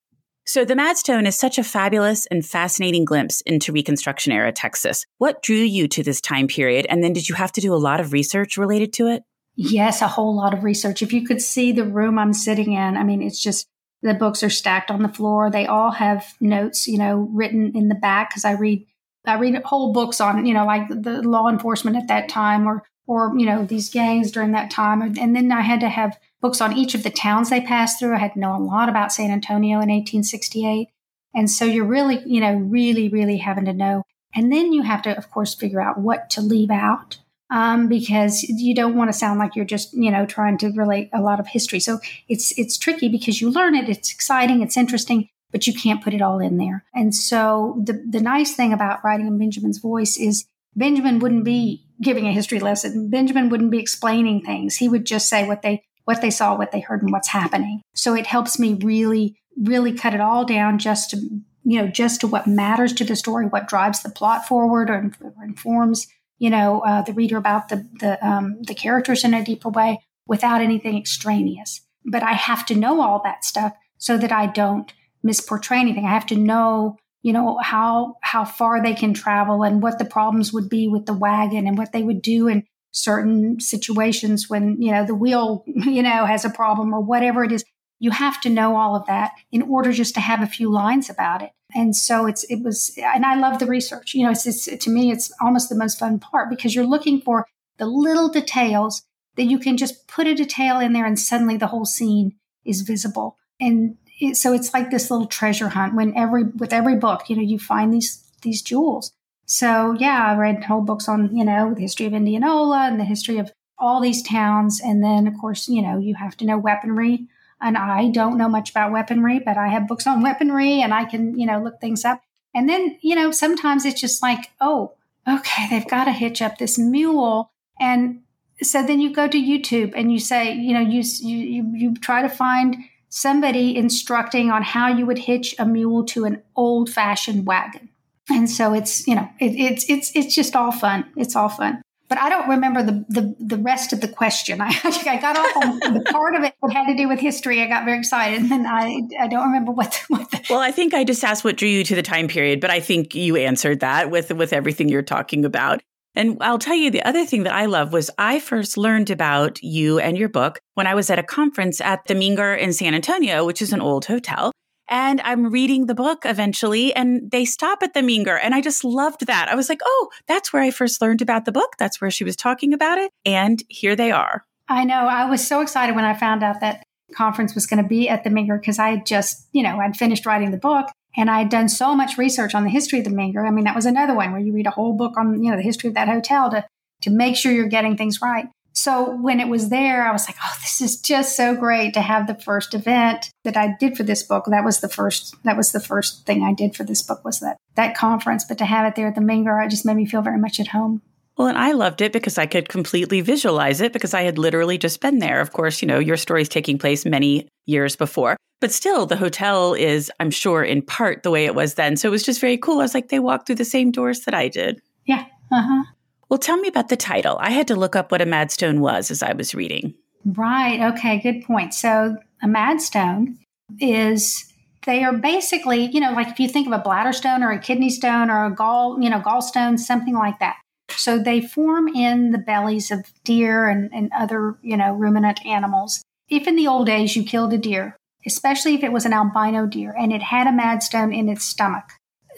So, 0.49 0.65
the 0.65 0.75
Madstone 0.75 1.27
is 1.27 1.37
such 1.37 1.59
a 1.59 1.65
fabulous 1.65 2.25
and 2.27 2.47
fascinating 2.47 3.05
glimpse 3.05 3.41
into 3.41 3.73
Reconstruction 3.73 4.33
era 4.33 4.53
Texas. 4.53 5.05
What 5.19 5.43
drew 5.43 5.57
you 5.57 5.89
to 5.89 6.05
this 6.05 6.21
time 6.21 6.47
period? 6.47 6.87
And 6.89 7.03
then 7.03 7.13
did 7.13 7.29
you 7.29 7.35
have 7.35 7.51
to 7.53 7.61
do 7.61 7.75
a 7.75 7.75
lot 7.75 7.99
of 7.99 8.13
research 8.13 8.57
related 8.57 8.93
to 8.93 9.09
it? 9.09 9.25
Yes, 9.57 10.03
a 10.03 10.09
whole 10.09 10.37
lot 10.37 10.53
of 10.53 10.65
research. 10.65 11.03
If 11.03 11.13
you 11.13 11.27
could 11.27 11.41
see 11.41 11.73
the 11.73 11.85
room 11.85 12.19
I'm 12.19 12.35
sitting 12.35 12.75
in, 12.75 12.97
I 12.97 13.03
mean, 13.03 13.23
it's 13.23 13.43
just 13.43 13.67
the 14.03 14.13
books 14.13 14.43
are 14.43 14.51
stacked 14.51 14.91
on 14.91 15.03
the 15.03 15.09
floor. 15.09 15.51
They 15.51 15.67
all 15.67 15.91
have 15.93 16.35
notes, 16.41 16.87
you 16.87 16.99
know, 16.99 17.29
written 17.33 17.73
in 17.75 17.89
the 17.89 17.95
back 17.95 18.31
because 18.31 18.45
I 18.45 18.53
read 18.53 18.87
I 19.25 19.39
read 19.39 19.61
whole 19.65 19.93
books 19.93 20.21
on, 20.21 20.47
you 20.47 20.55
know, 20.55 20.65
like 20.65 20.89
the 20.89 21.21
law 21.23 21.49
enforcement 21.49 21.97
at 21.97 22.07
that 22.09 22.29
time 22.29 22.69
or 22.69 22.85
or 23.07 23.33
you 23.37 23.47
know 23.47 23.65
these 23.65 23.91
gangs 23.91 24.31
during 24.31 24.53
that 24.53 24.71
time. 24.71 25.03
And 25.03 25.35
then 25.35 25.51
i 25.51 25.63
had 25.63 25.81
to 25.81 25.89
have 25.89 26.19
books 26.41 26.61
on 26.61 26.77
each 26.77 26.95
of 26.95 27.03
the 27.03 27.11
towns 27.11 27.51
they 27.51 27.61
passed 27.61 27.99
through. 27.99 28.15
I 28.15 28.19
had 28.19 28.35
to 28.35 28.41
know 28.41 28.55
a 28.55 28.63
lot 28.63 28.89
about 28.89 29.13
san 29.13 29.31
antonio 29.31 29.77
in 29.77 29.89
1868 29.89 30.89
and 31.35 31.51
so 31.51 31.65
you're 31.65 31.85
really 31.85 32.23
you 32.27 32.41
know 32.41 32.55
really 32.55 33.09
really 33.09 33.39
having 33.39 33.65
to 33.65 33.73
know. 33.73 34.03
And 34.35 34.53
then 34.53 34.73
you 34.73 34.83
have 34.83 35.03
to 35.03 35.17
of 35.17 35.31
course 35.31 35.55
figure 35.55 35.81
out 35.81 35.99
what 35.99 36.29
to 36.31 36.41
leave 36.41 36.71
out 36.71 37.19
um, 37.51 37.89
because 37.89 38.43
you 38.43 38.75
don't 38.75 38.97
want 38.97 39.09
to 39.09 39.19
sound 39.19 39.39
like 39.39 39.55
you're 39.55 39.65
just 39.65 39.93
you 39.95 40.11
know 40.11 40.27
trying 40.27 40.59
to 40.59 40.71
relate 40.71 41.11
a 41.13 41.21
lot 41.21 41.41
of 41.41 41.49
history. 41.49 41.81
So 41.81 41.99
it's 42.29 42.57
it's 42.59 42.79
tricky 42.79 43.09
because 43.09 43.41
you 43.41 43.51
learn 43.51 43.75
it, 43.75 43.89
it's 43.89 44.13
exciting, 44.13 44.63
it's 44.63 44.77
interesting, 44.77 45.29
but 45.53 45.67
you 45.67 45.75
can't 45.75 46.03
put 46.03 46.15
it 46.15 46.23
all 46.23 46.39
in 46.41 46.57
there. 46.57 46.85
And 46.95 47.15
so 47.15 47.81
the 47.85 48.05
the 48.09 48.21
nice 48.21 48.55
thing 48.55 48.73
about 48.73 49.05
writing 49.05 49.27
in 49.27 49.39
Benjamin's 49.39 49.79
voice 49.79 50.17
is 50.17 50.47
Benjamin 50.75 51.19
wouldn't 51.19 51.45
be 51.45 51.85
giving 52.03 52.27
a 52.27 52.33
history 52.33 52.61
lesson. 52.61 53.09
Benjamin 53.09 53.49
wouldn't 53.49 53.71
be 53.71 53.79
explaining 53.79 54.43
things. 54.43 54.77
He 54.77 54.89
would 54.89 55.07
just 55.07 55.29
say 55.29 55.47
what 55.47 55.63
they 55.63 55.85
what 56.05 56.21
they 56.21 56.31
saw, 56.31 56.57
what 56.57 56.73
they 56.73 56.81
heard, 56.81 57.03
and 57.03 57.13
what's 57.13 57.29
happening. 57.29 57.83
So 57.95 58.15
it 58.15 58.27
helps 58.27 58.59
me 58.59 58.75
really 58.75 59.37
really 59.57 59.93
cut 59.93 60.15
it 60.15 60.21
all 60.21 60.45
down 60.45 60.79
just 60.79 61.11
to 61.11 61.17
you 61.65 61.81
know 61.81 61.87
just 61.87 62.21
to 62.23 62.27
what 62.27 62.49
matters 62.49 62.93
to 62.95 63.05
the 63.05 63.15
story, 63.15 63.47
what 63.47 63.69
drives 63.69 64.03
the 64.03 64.11
plot 64.11 64.49
forward 64.49 64.91
or 64.91 65.13
informs 65.45 66.09
you 66.39 66.51
know, 66.51 66.81
uh, 66.81 67.03
the 67.03 67.13
reader 67.13 67.37
about 67.37 67.69
the 67.69 67.89
the 68.01 68.27
um, 68.27 68.63
the 68.63 68.75
characters 68.75 69.25
in 69.25 69.35
a 69.35 69.45
deeper 69.45 69.69
way 69.69 70.01
without 70.27 70.61
anything 70.61 70.97
extraneous. 70.97 71.81
But 72.05 72.23
I 72.23 72.33
have 72.33 72.67
to 72.67 72.75
know 72.75 73.01
all 73.01 73.21
that 73.25 73.45
stuff 73.45 73.75
so 73.99 74.17
that 74.19 74.33
I 74.33 74.47
don't 74.47 74.93
misportray 75.27 75.79
anything. 75.79 76.05
I 76.05 76.11
have 76.11 76.27
to 76.27 76.37
know, 76.37 76.97
you 77.23 77.33
know, 77.33 77.59
how 77.63 78.17
how 78.23 78.45
far 78.45 78.83
they 78.83 78.95
can 78.95 79.15
travel 79.15 79.63
and 79.63 79.83
what 79.83 79.99
the 79.99 80.05
problems 80.05 80.53
would 80.53 80.69
be 80.69 80.89
with 80.89 81.07
the 81.07 81.15
wagon 81.15 81.67
and 81.67 81.79
what 81.79 81.93
they 81.93 82.03
would 82.03 82.23
do 82.23 82.49
in 82.49 82.65
certain 82.93 83.61
situations 83.61 84.49
when 84.49 84.81
you 84.81 84.91
know 84.91 85.05
the 85.05 85.15
wheel 85.15 85.65
you 85.67 86.03
know 86.03 86.25
has 86.25 86.47
a 86.47 86.51
problem 86.51 86.95
or 86.95 87.01
whatever 87.01 87.45
it 87.45 87.53
is 87.53 87.63
you 87.99 88.11
have 88.11 88.41
to 88.43 88.51
know 88.51 88.77
all 88.77 88.95
of 88.95 89.07
that 89.07 89.33
in 89.51 89.63
order 89.63 89.93
just 89.93 90.15
to 90.15 90.21
have 90.21 90.43
a 90.43 90.47
few 90.47 90.71
lines 90.71 91.09
about 91.09 91.43
it. 91.43 91.51
And 91.77 91.95
so 91.95 92.27
it's 92.27 92.43
it 92.45 92.63
was, 92.63 92.97
and 92.97 93.27
I 93.27 93.37
love 93.37 93.59
the 93.59 93.67
research. 93.67 94.15
You 94.15 94.25
know, 94.25 94.31
it's, 94.31 94.47
it's 94.47 94.85
to 94.85 94.91
me, 94.91 95.13
it's 95.13 95.31
almost 95.43 95.69
the 95.69 95.75
most 95.75 95.99
fun 95.99 96.19
part 96.19 96.49
because 96.49 96.75
you're 96.75 96.87
looking 96.87 97.21
for 97.21 97.47
the 97.77 97.85
little 97.85 98.31
details 98.31 99.03
that 99.37 99.45
you 99.45 99.59
can 99.59 99.77
just 99.77 100.09
put 100.09 100.27
a 100.27 100.35
detail 100.35 100.81
in 100.81 100.95
there, 100.95 101.05
and 101.05 101.19
suddenly 101.19 101.59
the 101.59 101.67
whole 101.67 101.85
scene 101.85 102.35
is 102.65 102.81
visible. 102.81 103.37
And 103.61 103.99
it, 104.19 104.39
so 104.39 104.55
it's 104.55 104.73
like 104.73 104.91
this 104.91 105.11
little 105.11 105.27
treasure 105.27 105.69
hunt. 105.69 105.95
When 105.95 106.17
every 106.17 106.45
with 106.45 106.73
every 106.73 106.97
book, 106.97 107.29
you 107.29 107.37
know, 107.37 107.43
you 107.43 107.59
find 107.59 107.93
these 107.93 108.25
these 108.41 108.63
jewels. 108.63 109.13
So 109.45 109.93
yeah, 109.99 110.33
I 110.33 110.37
read 110.37 110.65
whole 110.65 110.81
books 110.81 111.09
on 111.11 111.37
you 111.37 111.45
know 111.45 111.75
the 111.75 111.83
history 111.83 112.07
of 112.07 112.15
Indianola 112.15 112.87
and 112.89 112.99
the 112.99 113.05
history 113.05 113.37
of 113.37 113.53
all 113.79 114.01
these 114.01 114.23
towns, 114.23 114.81
and 114.83 115.05
then 115.05 115.27
of 115.27 115.35
course 115.39 115.69
you 115.69 115.83
know 115.83 115.99
you 115.99 116.15
have 116.15 116.39
to 116.39 116.47
know 116.47 116.57
weaponry 116.57 117.29
and 117.61 117.77
I 117.77 118.09
don't 118.09 118.37
know 118.37 118.49
much 118.49 118.71
about 118.71 118.93
weaponry, 118.93 119.39
but 119.39 119.57
I 119.57 119.69
have 119.69 119.89
books 119.89 120.07
on 120.07 120.23
weaponry 120.23 120.83
and 120.83 120.93
I 120.93 121.05
can, 121.05 121.39
you 121.39 121.47
know, 121.47 121.59
look 121.63 121.81
things 121.81 122.05
up. 122.05 122.21
And 122.55 122.69
then, 122.69 122.99
you 123.03 123.15
know, 123.15 123.31
sometimes 123.31 123.85
it's 123.85 124.01
just 124.01 124.23
like, 124.23 124.51
oh, 124.61 124.93
okay, 125.29 125.67
they've 125.71 125.89
got 125.89 126.05
to 126.05 126.13
hitch 126.13 126.43
up 126.43 126.59
this 126.59 126.79
mule. 126.79 127.51
And 127.81 128.23
so 128.63 128.83
then 128.83 129.01
you 129.01 129.13
go 129.13 129.29
to 129.29 129.39
YouTube 129.39 129.93
and 129.95 130.13
you 130.13 130.19
say, 130.19 130.55
you 130.55 130.73
know, 130.73 130.81
you, 130.81 131.03
you, 131.21 131.73
you 131.75 131.95
try 131.97 132.23
to 132.23 132.29
find 132.29 132.77
somebody 133.09 133.77
instructing 133.77 134.51
on 134.51 134.63
how 134.63 134.89
you 134.89 135.07
would 135.07 135.19
hitch 135.19 135.55
a 135.59 135.67
mule 135.67 136.05
to 136.05 136.25
an 136.25 136.43
old 136.55 136.91
fashioned 136.91 137.47
wagon. 137.47 137.89
And 138.29 138.51
so 138.51 138.73
it's, 138.73 139.07
you 139.07 139.15
know, 139.15 139.29
it, 139.39 139.53
it's, 139.53 139.89
it's, 139.89 140.13
it's 140.15 140.35
just 140.35 140.57
all 140.57 140.73
fun. 140.73 141.07
It's 141.17 141.37
all 141.37 141.49
fun 141.49 141.83
but 142.09 142.19
I 142.19 142.29
don't 142.29 142.49
remember 142.49 142.83
the, 142.83 143.05
the, 143.09 143.35
the 143.39 143.57
rest 143.57 143.93
of 143.93 144.01
the 144.01 144.09
question. 144.09 144.61
I, 144.63 144.73
I 144.85 145.19
got 145.21 145.37
off 145.37 145.57
on 145.57 145.95
the 145.95 146.01
part 146.01 146.35
of 146.35 146.43
it 146.45 146.55
that 146.63 146.73
had 146.73 146.87
to 146.87 146.97
do 146.97 147.09
with 147.09 147.19
history. 147.19 147.63
I 147.63 147.67
got 147.67 147.85
very 147.85 147.99
excited, 147.99 148.41
and 148.41 148.51
then 148.51 148.67
I, 148.67 149.03
I 149.21 149.29
don't 149.29 149.47
remember 149.47 149.73
what. 149.73 149.93
The, 149.93 150.15
what 150.15 150.31
the 150.31 150.43
well, 150.51 150.61
I 150.61 150.71
think 150.71 150.95
I 150.95 151.05
just 151.05 151.25
asked 151.25 151.45
what 151.45 151.57
drew 151.57 151.69
you 151.69 151.85
to 151.85 151.95
the 151.95 152.03
time 152.03 152.29
period, 152.29 152.61
but 152.61 152.71
I 152.71 152.81
think 152.81 153.15
you 153.15 153.37
answered 153.37 153.81
that 153.81 154.11
with 154.11 154.33
with 154.33 154.53
everything 154.53 154.89
you're 154.89 155.03
talking 155.03 155.45
about. 155.45 155.83
And 156.17 156.39
I'll 156.41 156.59
tell 156.59 156.75
you 156.75 156.91
the 156.91 157.03
other 157.03 157.27
thing 157.27 157.43
that 157.43 157.53
I 157.53 157.67
love 157.67 157.93
was 157.93 158.11
I 158.17 158.41
first 158.41 158.79
learned 158.79 159.11
about 159.11 159.63
you 159.63 159.99
and 159.99 160.17
your 160.17 160.31
book 160.31 160.59
when 160.75 160.87
I 160.87 160.95
was 160.95 161.11
at 161.11 161.19
a 161.19 161.23
conference 161.23 161.81
at 161.83 162.07
the 162.07 162.15
Menger 162.15 162.59
in 162.59 162.73
San 162.73 162.95
Antonio, 162.95 163.45
which 163.45 163.61
is 163.61 163.75
an 163.75 163.83
old 163.83 164.07
hotel. 164.07 164.51
And 164.89 165.21
I'm 165.23 165.51
reading 165.51 165.87
the 165.87 165.95
book 165.95 166.25
eventually, 166.25 166.95
and 166.95 167.31
they 167.31 167.45
stop 167.45 167.83
at 167.83 167.95
the 167.95 168.01
Menger. 168.01 168.39
And 168.43 168.55
I 168.55 168.61
just 168.61 168.85
loved 168.85 169.27
that. 169.27 169.49
I 169.49 169.55
was 169.55 169.69
like, 169.69 169.81
oh, 169.85 170.11
that's 170.29 170.53
where 170.53 170.63
I 170.63 170.71
first 170.71 171.01
learned 171.01 171.23
about 171.23 171.45
the 171.45 171.53
book. 171.53 171.77
That's 171.79 172.01
where 172.01 172.11
she 172.11 172.25
was 172.25 172.37
talking 172.37 172.73
about 172.73 172.99
it. 172.99 173.11
And 173.25 173.63
here 173.69 173.97
they 173.97 174.13
are. 174.13 174.45
I 174.69 174.85
know. 174.85 175.07
I 175.07 175.29
was 175.29 175.47
so 175.47 175.61
excited 175.61 175.95
when 175.95 176.05
I 176.05 176.15
found 176.15 176.43
out 176.43 176.61
that 176.61 176.83
conference 177.15 177.55
was 177.55 177.67
going 177.67 177.83
to 177.83 177.89
be 177.89 178.09
at 178.09 178.25
the 178.25 178.31
Menger 178.31 178.61
because 178.61 178.79
I 178.79 178.91
had 178.91 179.07
just, 179.07 179.47
you 179.53 179.63
know, 179.63 179.79
I'd 179.79 179.97
finished 179.97 180.27
writing 180.27 180.51
the 180.51 180.57
book 180.57 180.89
and 181.17 181.31
I 181.31 181.39
had 181.39 181.49
done 181.49 181.69
so 181.69 181.95
much 181.95 182.19
research 182.19 182.55
on 182.55 182.65
the 182.65 182.71
history 182.71 182.99
of 182.99 183.05
the 183.05 183.11
Menger. 183.11 183.47
I 183.47 183.51
mean, 183.51 183.65
that 183.65 183.77
was 183.77 183.87
another 183.87 184.15
one 184.15 184.33
where 184.33 184.41
you 184.41 184.53
read 184.53 184.67
a 184.67 184.73
whole 184.73 184.97
book 184.97 185.17
on, 185.17 185.43
you 185.43 185.51
know, 185.51 185.57
the 185.57 185.63
history 185.63 185.89
of 185.89 185.95
that 185.95 186.09
hotel 186.09 186.51
to 186.51 186.67
to 187.03 187.11
make 187.11 187.37
sure 187.37 187.53
you're 187.53 187.69
getting 187.69 187.97
things 187.97 188.21
right. 188.23 188.47
So 188.77 189.17
when 189.17 189.41
it 189.41 189.49
was 189.49 189.71
there, 189.71 190.07
I 190.07 190.13
was 190.13 190.29
like, 190.29 190.37
oh, 190.45 190.55
this 190.61 190.83
is 190.83 191.01
just 191.01 191.35
so 191.35 191.55
great 191.55 191.95
to 191.95 192.03
have 192.03 192.27
the 192.27 192.35
first 192.35 192.75
event 192.75 193.31
that 193.43 193.57
I 193.57 193.75
did 193.81 193.97
for 193.97 194.03
this 194.03 194.23
book. 194.23 194.45
That 194.49 194.67
was 194.67 194.81
the 194.81 194.89
first, 194.91 195.35
that 195.45 195.57
was 195.57 195.73
the 195.73 195.81
first 195.81 196.27
thing 196.27 196.43
I 196.43 196.53
did 196.53 196.77
for 196.77 196.85
this 196.85 197.01
book 197.01 197.25
was 197.25 197.41
that, 197.41 197.57
that 197.77 197.97
conference. 197.97 198.45
But 198.45 198.59
to 198.59 198.67
have 198.67 198.87
it 198.87 198.95
there 198.95 199.09
at 199.09 199.15
the 199.15 199.23
Menger, 199.23 199.65
it 199.65 199.71
just 199.71 199.87
made 199.87 199.97
me 199.97 200.05
feel 200.05 200.21
very 200.21 200.39
much 200.39 200.61
at 200.61 200.69
home. 200.69 201.01
Well, 201.39 201.49
and 201.49 201.57
I 201.57 201.73
loved 201.73 202.03
it 202.03 202.13
because 202.13 202.37
I 202.37 202.45
could 202.45 202.69
completely 202.69 203.23
visualize 203.23 203.81
it 203.81 203.95
because 203.95 204.13
I 204.13 204.23
had 204.23 204.37
literally 204.37 204.77
just 204.77 205.01
been 205.01 205.21
there. 205.21 205.41
Of 205.41 205.53
course, 205.53 205.81
you 205.81 205.89
know, 205.89 205.99
your 205.99 206.19
story 206.19 206.43
is 206.43 206.49
taking 206.49 206.77
place 206.77 207.07
many 207.07 207.49
years 207.65 207.97
before, 207.97 208.37
but 208.61 208.73
still 208.73 209.07
the 209.07 209.17
hotel 209.17 209.73
is, 209.73 210.13
I'm 210.21 210.31
sure, 210.31 210.63
in 210.63 210.83
part 210.83 211.23
the 211.23 211.31
way 211.31 211.47
it 211.47 211.55
was 211.55 211.75
then. 211.75 211.97
So 211.97 212.09
it 212.09 212.11
was 212.11 212.25
just 212.25 212.43
very 212.43 212.59
cool. 212.59 212.81
I 212.81 212.83
was 212.83 212.95
like, 212.95 213.09
they 213.09 213.21
walked 213.21 213.47
through 213.47 213.57
the 213.57 213.65
same 213.65 213.91
doors 213.91 214.21
that 214.21 214.35
I 214.35 214.49
did. 214.49 214.83
Yeah. 215.07 215.25
Uh 215.51 215.63
huh. 215.63 215.85
Well, 216.29 216.39
tell 216.39 216.57
me 216.57 216.69
about 216.69 216.89
the 216.89 216.97
title. 216.97 217.39
I 217.41 217.51
had 217.51 217.69
to 217.69 217.77
look 217.77 217.95
up 217.95 218.11
what 218.11 218.23
a 218.23 218.27
Madstone 218.27 218.79
was 218.81 219.11
as 219.11 219.23
I 219.23 219.33
was 219.33 219.55
reading. 219.55 219.95
Right. 220.27 220.81
Okay. 220.93 221.21
Good 221.21 221.45
point. 221.45 221.73
So 221.73 222.17
a 222.43 222.47
madstone 222.47 223.37
is 223.79 224.53
they 224.85 225.05
are 225.05 225.13
basically, 225.13 225.87
you 225.87 226.01
know, 226.01 226.13
like 226.13 226.29
if 226.29 226.41
you 226.41 226.49
think 226.49 226.67
of 226.67 226.73
a 226.73 226.83
bladder 226.83 227.13
stone 227.13 227.43
or 227.43 227.53
a 227.53 227.59
kidney 227.59 227.91
stone 227.91 228.29
or 228.29 228.47
a 228.47 228.51
gall, 228.51 229.01
you 229.01 229.09
know, 229.09 229.21
gallstone, 229.21 229.79
something 229.79 230.15
like 230.15 230.39
that. 230.41 230.57
So 230.91 231.19
they 231.19 231.41
form 231.41 231.89
in 231.89 232.33
the 232.33 232.39
bellies 232.39 232.91
of 232.91 233.05
deer 233.25 233.69
and, 233.69 233.91
and 233.93 234.11
other, 234.13 234.57
you 234.63 234.77
know, 234.77 234.95
ruminant 234.95 235.45
animals. 235.47 236.03
If 236.29 236.49
in 236.49 236.57
the 236.57 236.67
old 236.67 236.87
days 236.87 237.15
you 237.15 237.23
killed 237.23 237.53
a 237.53 237.59
deer, 237.59 237.97
especially 238.27 238.75
if 238.75 238.83
it 238.83 238.93
was 238.93 239.07
an 239.07 239.13
albino 239.13 239.67
deer 239.67 239.95
and 239.97 240.13
it 240.13 240.23
had 240.23 240.49
a 240.49 240.51
madstone 240.51 241.17
in 241.17 241.29
its 241.29 241.45
stomach, 241.45 241.85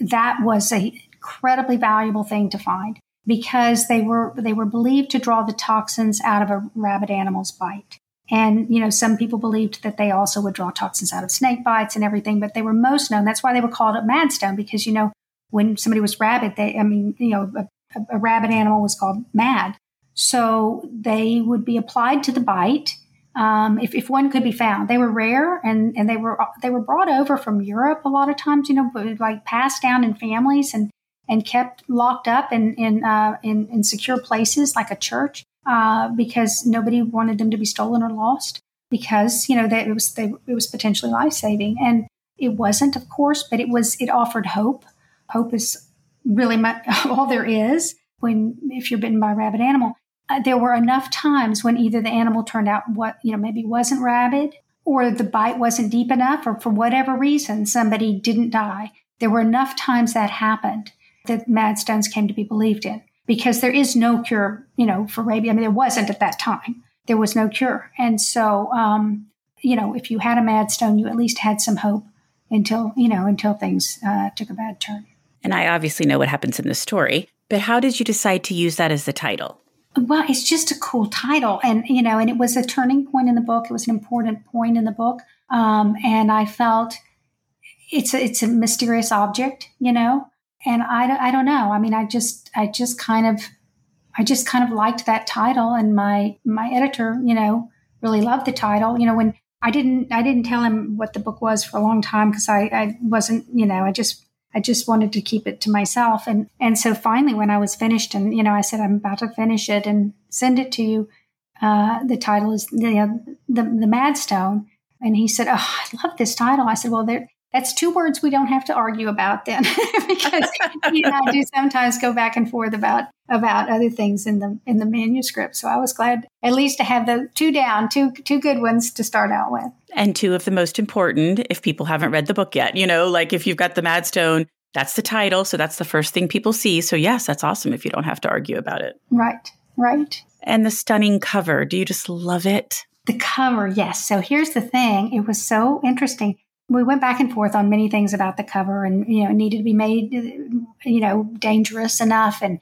that 0.00 0.38
was 0.42 0.72
an 0.72 0.92
incredibly 1.12 1.76
valuable 1.76 2.24
thing 2.24 2.50
to 2.50 2.58
find 2.58 2.98
because 3.28 3.86
they 3.86 4.00
were 4.00 4.32
they 4.36 4.54
were 4.54 4.64
believed 4.64 5.10
to 5.10 5.18
draw 5.20 5.42
the 5.42 5.52
toxins 5.52 6.20
out 6.24 6.42
of 6.42 6.50
a 6.50 6.68
rabid 6.74 7.10
animal's 7.10 7.52
bite. 7.52 8.00
And, 8.30 8.66
you 8.68 8.80
know, 8.80 8.90
some 8.90 9.16
people 9.16 9.38
believed 9.38 9.82
that 9.82 9.96
they 9.96 10.10
also 10.10 10.40
would 10.40 10.54
draw 10.54 10.70
toxins 10.70 11.12
out 11.12 11.24
of 11.24 11.30
snake 11.30 11.64
bites 11.64 11.94
and 11.94 12.04
everything, 12.04 12.40
but 12.40 12.54
they 12.54 12.62
were 12.62 12.74
most 12.74 13.10
known. 13.10 13.24
That's 13.24 13.42
why 13.42 13.54
they 13.54 13.60
were 13.60 13.68
called 13.68 13.96
a 13.96 14.02
madstone 14.02 14.56
because, 14.56 14.86
you 14.86 14.92
know, 14.92 15.12
when 15.50 15.76
somebody 15.76 16.00
was 16.00 16.20
rabid, 16.20 16.56
they, 16.56 16.76
I 16.76 16.82
mean, 16.82 17.14
you 17.18 17.30
know, 17.30 17.50
a, 17.56 17.66
a 18.10 18.18
rabid 18.18 18.50
animal 18.50 18.82
was 18.82 18.94
called 18.94 19.24
mad. 19.32 19.76
So 20.12 20.90
they 20.92 21.40
would 21.40 21.64
be 21.64 21.78
applied 21.78 22.22
to 22.24 22.32
the 22.32 22.40
bite. 22.40 22.96
Um, 23.34 23.78
if, 23.78 23.94
if 23.94 24.10
one 24.10 24.30
could 24.30 24.42
be 24.42 24.52
found, 24.52 24.88
they 24.88 24.98
were 24.98 25.10
rare 25.10 25.60
and, 25.64 25.96
and 25.96 26.08
they 26.08 26.16
were 26.16 26.38
they 26.60 26.70
were 26.70 26.80
brought 26.80 27.08
over 27.08 27.36
from 27.36 27.62
Europe 27.62 28.04
a 28.04 28.08
lot 28.08 28.28
of 28.28 28.36
times, 28.36 28.68
you 28.68 28.74
know, 28.74 28.90
like 29.20 29.44
passed 29.44 29.80
down 29.80 30.02
in 30.02 30.14
families 30.14 30.74
and 30.74 30.90
and 31.28 31.44
kept 31.44 31.82
locked 31.88 32.26
up 32.26 32.52
in 32.52 32.74
in 32.74 33.04
uh, 33.04 33.36
in, 33.42 33.68
in 33.68 33.82
secure 33.84 34.18
places 34.18 34.74
like 34.74 34.90
a 34.90 34.96
church 34.96 35.44
uh, 35.66 36.08
because 36.08 36.64
nobody 36.64 37.02
wanted 37.02 37.38
them 37.38 37.50
to 37.50 37.56
be 37.56 37.64
stolen 37.64 38.02
or 38.02 38.10
lost 38.10 38.60
because 38.90 39.48
you 39.48 39.56
know 39.56 39.68
that 39.68 39.86
it 39.86 39.92
was 39.92 40.14
they, 40.14 40.32
it 40.46 40.54
was 40.54 40.66
potentially 40.66 41.12
life 41.12 41.32
saving 41.32 41.76
and 41.80 42.06
it 42.38 42.50
wasn't 42.50 42.96
of 42.96 43.08
course 43.08 43.44
but 43.50 43.60
it 43.60 43.68
was 43.68 43.96
it 44.00 44.08
offered 44.08 44.46
hope. 44.46 44.84
Hope 45.30 45.52
is 45.52 45.88
really 46.24 46.56
all 47.06 47.26
there 47.26 47.44
is 47.44 47.94
when 48.20 48.56
if 48.70 48.90
you're 48.90 49.00
bitten 49.00 49.20
by 49.20 49.32
a 49.32 49.36
rabid 49.36 49.60
animal. 49.60 49.94
Uh, 50.30 50.40
there 50.40 50.58
were 50.58 50.74
enough 50.74 51.10
times 51.10 51.64
when 51.64 51.78
either 51.78 52.02
the 52.02 52.10
animal 52.10 52.42
turned 52.42 52.68
out 52.68 52.82
what 52.92 53.16
you 53.22 53.32
know 53.32 53.38
maybe 53.38 53.64
wasn't 53.64 54.02
rabid 54.02 54.54
or 54.84 55.10
the 55.10 55.24
bite 55.24 55.58
wasn't 55.58 55.92
deep 55.92 56.10
enough 56.10 56.46
or 56.46 56.58
for 56.60 56.70
whatever 56.70 57.14
reason 57.14 57.66
somebody 57.66 58.18
didn't 58.18 58.50
die. 58.50 58.90
There 59.20 59.28
were 59.28 59.40
enough 59.40 59.76
times 59.76 60.14
that 60.14 60.30
happened 60.30 60.92
that 61.28 61.48
mad 61.48 61.78
stones 61.78 62.08
came 62.08 62.28
to 62.28 62.34
be 62.34 62.44
believed 62.44 62.84
in 62.84 63.02
because 63.26 63.60
there 63.60 63.70
is 63.70 63.94
no 63.94 64.22
cure 64.22 64.66
you 64.76 64.86
know 64.86 65.06
for 65.06 65.22
rabies 65.22 65.50
i 65.50 65.52
mean 65.52 65.62
there 65.62 65.70
wasn't 65.70 66.10
at 66.10 66.20
that 66.20 66.38
time 66.38 66.82
there 67.06 67.16
was 67.16 67.36
no 67.36 67.48
cure 67.48 67.90
and 67.96 68.20
so 68.20 68.70
um, 68.72 69.26
you 69.62 69.76
know 69.76 69.94
if 69.94 70.10
you 70.10 70.18
had 70.18 70.38
a 70.38 70.42
mad 70.42 70.70
stone 70.70 70.98
you 70.98 71.06
at 71.06 71.16
least 71.16 71.38
had 71.38 71.60
some 71.60 71.76
hope 71.76 72.04
until 72.50 72.92
you 72.96 73.08
know 73.08 73.26
until 73.26 73.54
things 73.54 73.98
uh, 74.06 74.30
took 74.30 74.50
a 74.50 74.54
bad 74.54 74.80
turn 74.80 75.06
and 75.42 75.54
I 75.54 75.68
obviously 75.68 76.06
know 76.06 76.18
what 76.18 76.28
happens 76.28 76.58
in 76.58 76.68
the 76.68 76.74
story, 76.74 77.28
but 77.48 77.60
how 77.60 77.80
did 77.80 77.98
you 77.98 78.04
decide 78.04 78.44
to 78.44 78.54
use 78.54 78.76
that 78.76 78.90
as 78.90 79.04
the 79.04 79.12
title? 79.12 79.60
Well, 79.96 80.24
it's 80.28 80.44
just 80.44 80.70
a 80.70 80.78
cool 80.78 81.06
title. 81.06 81.60
And, 81.64 81.84
you 81.86 82.02
know, 82.02 82.18
and 82.18 82.28
it 82.28 82.36
was 82.36 82.56
a 82.56 82.62
turning 82.62 83.06
point 83.06 83.28
in 83.28 83.34
the 83.34 83.40
book. 83.40 83.66
It 83.66 83.72
was 83.72 83.88
an 83.88 83.94
important 83.94 84.44
point 84.46 84.76
in 84.76 84.84
the 84.84 84.92
book. 84.92 85.20
Um, 85.50 85.96
and 86.04 86.30
I 86.30 86.44
felt 86.44 86.94
it's 87.90 88.14
a, 88.14 88.22
it's 88.22 88.42
a 88.42 88.46
mysterious 88.46 89.10
object, 89.10 89.70
you 89.80 89.92
know, 89.92 90.28
and 90.64 90.82
I, 90.82 91.28
I 91.28 91.30
don't 91.30 91.44
know. 91.44 91.72
I 91.72 91.78
mean, 91.78 91.94
I 91.94 92.04
just, 92.04 92.50
I 92.54 92.66
just 92.66 92.98
kind 92.98 93.26
of, 93.26 93.42
I 94.16 94.24
just 94.24 94.46
kind 94.46 94.64
of 94.64 94.70
liked 94.70 95.06
that 95.06 95.26
title 95.26 95.74
and 95.74 95.94
my, 95.94 96.36
my 96.44 96.70
editor, 96.72 97.20
you 97.24 97.34
know, 97.34 97.70
really 98.02 98.20
loved 98.20 98.46
the 98.46 98.52
title. 98.52 98.98
You 98.98 99.06
know, 99.06 99.14
when 99.14 99.34
I 99.62 99.70
didn't, 99.70 100.12
I 100.12 100.22
didn't 100.22 100.44
tell 100.44 100.62
him 100.62 100.96
what 100.96 101.12
the 101.12 101.20
book 101.20 101.40
was 101.40 101.64
for 101.64 101.78
a 101.78 101.82
long 101.82 102.02
time 102.02 102.30
because 102.30 102.48
I, 102.48 102.62
I 102.72 102.98
wasn't, 103.00 103.46
you 103.52 103.66
know, 103.66 103.84
I 103.84 103.92
just 103.92 104.24
I 104.54 104.60
just 104.60 104.88
wanted 104.88 105.12
to 105.12 105.20
keep 105.20 105.46
it 105.46 105.60
to 105.62 105.70
myself. 105.70 106.26
And, 106.26 106.48
and 106.58 106.78
so 106.78 106.94
finally, 106.94 107.34
when 107.34 107.50
I 107.50 107.58
was 107.58 107.74
finished 107.74 108.14
and, 108.14 108.34
you 108.36 108.42
know, 108.42 108.52
I 108.52 108.62
said, 108.62 108.80
I'm 108.80 108.96
about 108.96 109.18
to 109.18 109.28
finish 109.28 109.68
it 109.68 109.86
and 109.86 110.14
send 110.30 110.58
it 110.58 110.72
to 110.72 110.82
you. 110.82 111.08
Uh, 111.60 112.02
the 112.04 112.16
title 112.16 112.52
is 112.52 112.66
the, 112.66 113.36
the, 113.48 113.62
the. 113.62 114.64
And 115.00 115.16
he 115.16 115.28
said, 115.28 115.48
Oh, 115.48 115.52
I 115.58 115.88
love 116.02 116.16
this 116.16 116.34
title. 116.34 116.66
I 116.66 116.74
said, 116.74 116.90
Well, 116.90 117.04
there, 117.04 117.28
that's 117.52 117.72
two 117.72 117.90
words 117.90 118.22
we 118.22 118.30
don't 118.30 118.48
have 118.48 118.64
to 118.66 118.74
argue 118.74 119.08
about 119.08 119.44
then 119.44 119.62
because 120.08 120.48
you 120.92 121.02
know 121.02 121.12
I 121.26 121.32
do 121.32 121.42
sometimes 121.54 121.98
go 121.98 122.12
back 122.12 122.36
and 122.36 122.48
forth 122.50 122.74
about 122.74 123.04
about 123.30 123.70
other 123.70 123.90
things 123.90 124.26
in 124.26 124.38
the 124.38 124.58
in 124.66 124.78
the 124.78 124.86
manuscript. 124.86 125.56
So 125.56 125.68
I 125.68 125.76
was 125.76 125.92
glad 125.92 126.26
at 126.42 126.52
least 126.52 126.78
to 126.78 126.84
have 126.84 127.06
the 127.06 127.28
two 127.34 127.52
down, 127.52 127.88
two 127.88 128.12
two 128.12 128.40
good 128.40 128.60
ones 128.60 128.92
to 128.92 129.04
start 129.04 129.30
out 129.30 129.50
with. 129.50 129.70
And 129.94 130.14
two 130.14 130.34
of 130.34 130.44
the 130.44 130.50
most 130.50 130.78
important 130.78 131.46
if 131.50 131.62
people 131.62 131.86
haven't 131.86 132.10
read 132.10 132.26
the 132.26 132.34
book 132.34 132.54
yet. 132.54 132.76
You 132.76 132.86
know, 132.86 133.08
like 133.08 133.32
if 133.32 133.46
you've 133.46 133.56
got 133.56 133.74
the 133.74 133.82
Madstone, 133.82 134.46
that's 134.74 134.94
the 134.94 135.02
title, 135.02 135.44
so 135.44 135.56
that's 135.56 135.76
the 135.76 135.84
first 135.84 136.12
thing 136.12 136.28
people 136.28 136.52
see. 136.52 136.80
So 136.80 136.96
yes, 136.96 137.26
that's 137.26 137.44
awesome 137.44 137.72
if 137.72 137.84
you 137.84 137.90
don't 137.90 138.04
have 138.04 138.20
to 138.22 138.28
argue 138.28 138.58
about 138.58 138.82
it. 138.82 139.00
Right. 139.10 139.50
Right. 139.76 140.22
And 140.42 140.66
the 140.66 140.70
stunning 140.70 141.20
cover. 141.20 141.64
Do 141.64 141.76
you 141.76 141.84
just 141.84 142.08
love 142.08 142.46
it? 142.46 142.84
The 143.06 143.16
cover, 143.18 143.68
yes. 143.68 144.04
So 144.04 144.20
here's 144.20 144.50
the 144.50 144.60
thing. 144.60 145.12
It 145.14 145.26
was 145.26 145.42
so 145.42 145.80
interesting 145.82 146.36
we 146.68 146.82
went 146.82 147.00
back 147.00 147.18
and 147.18 147.32
forth 147.32 147.54
on 147.54 147.70
many 147.70 147.88
things 147.88 148.12
about 148.12 148.36
the 148.36 148.44
cover 148.44 148.84
and 148.84 149.06
you 149.08 149.24
know 149.24 149.30
it 149.30 149.34
needed 149.34 149.58
to 149.58 149.64
be 149.64 149.72
made 149.72 150.12
you 150.12 151.00
know 151.00 151.30
dangerous 151.38 152.00
enough. 152.00 152.42
And 152.42 152.60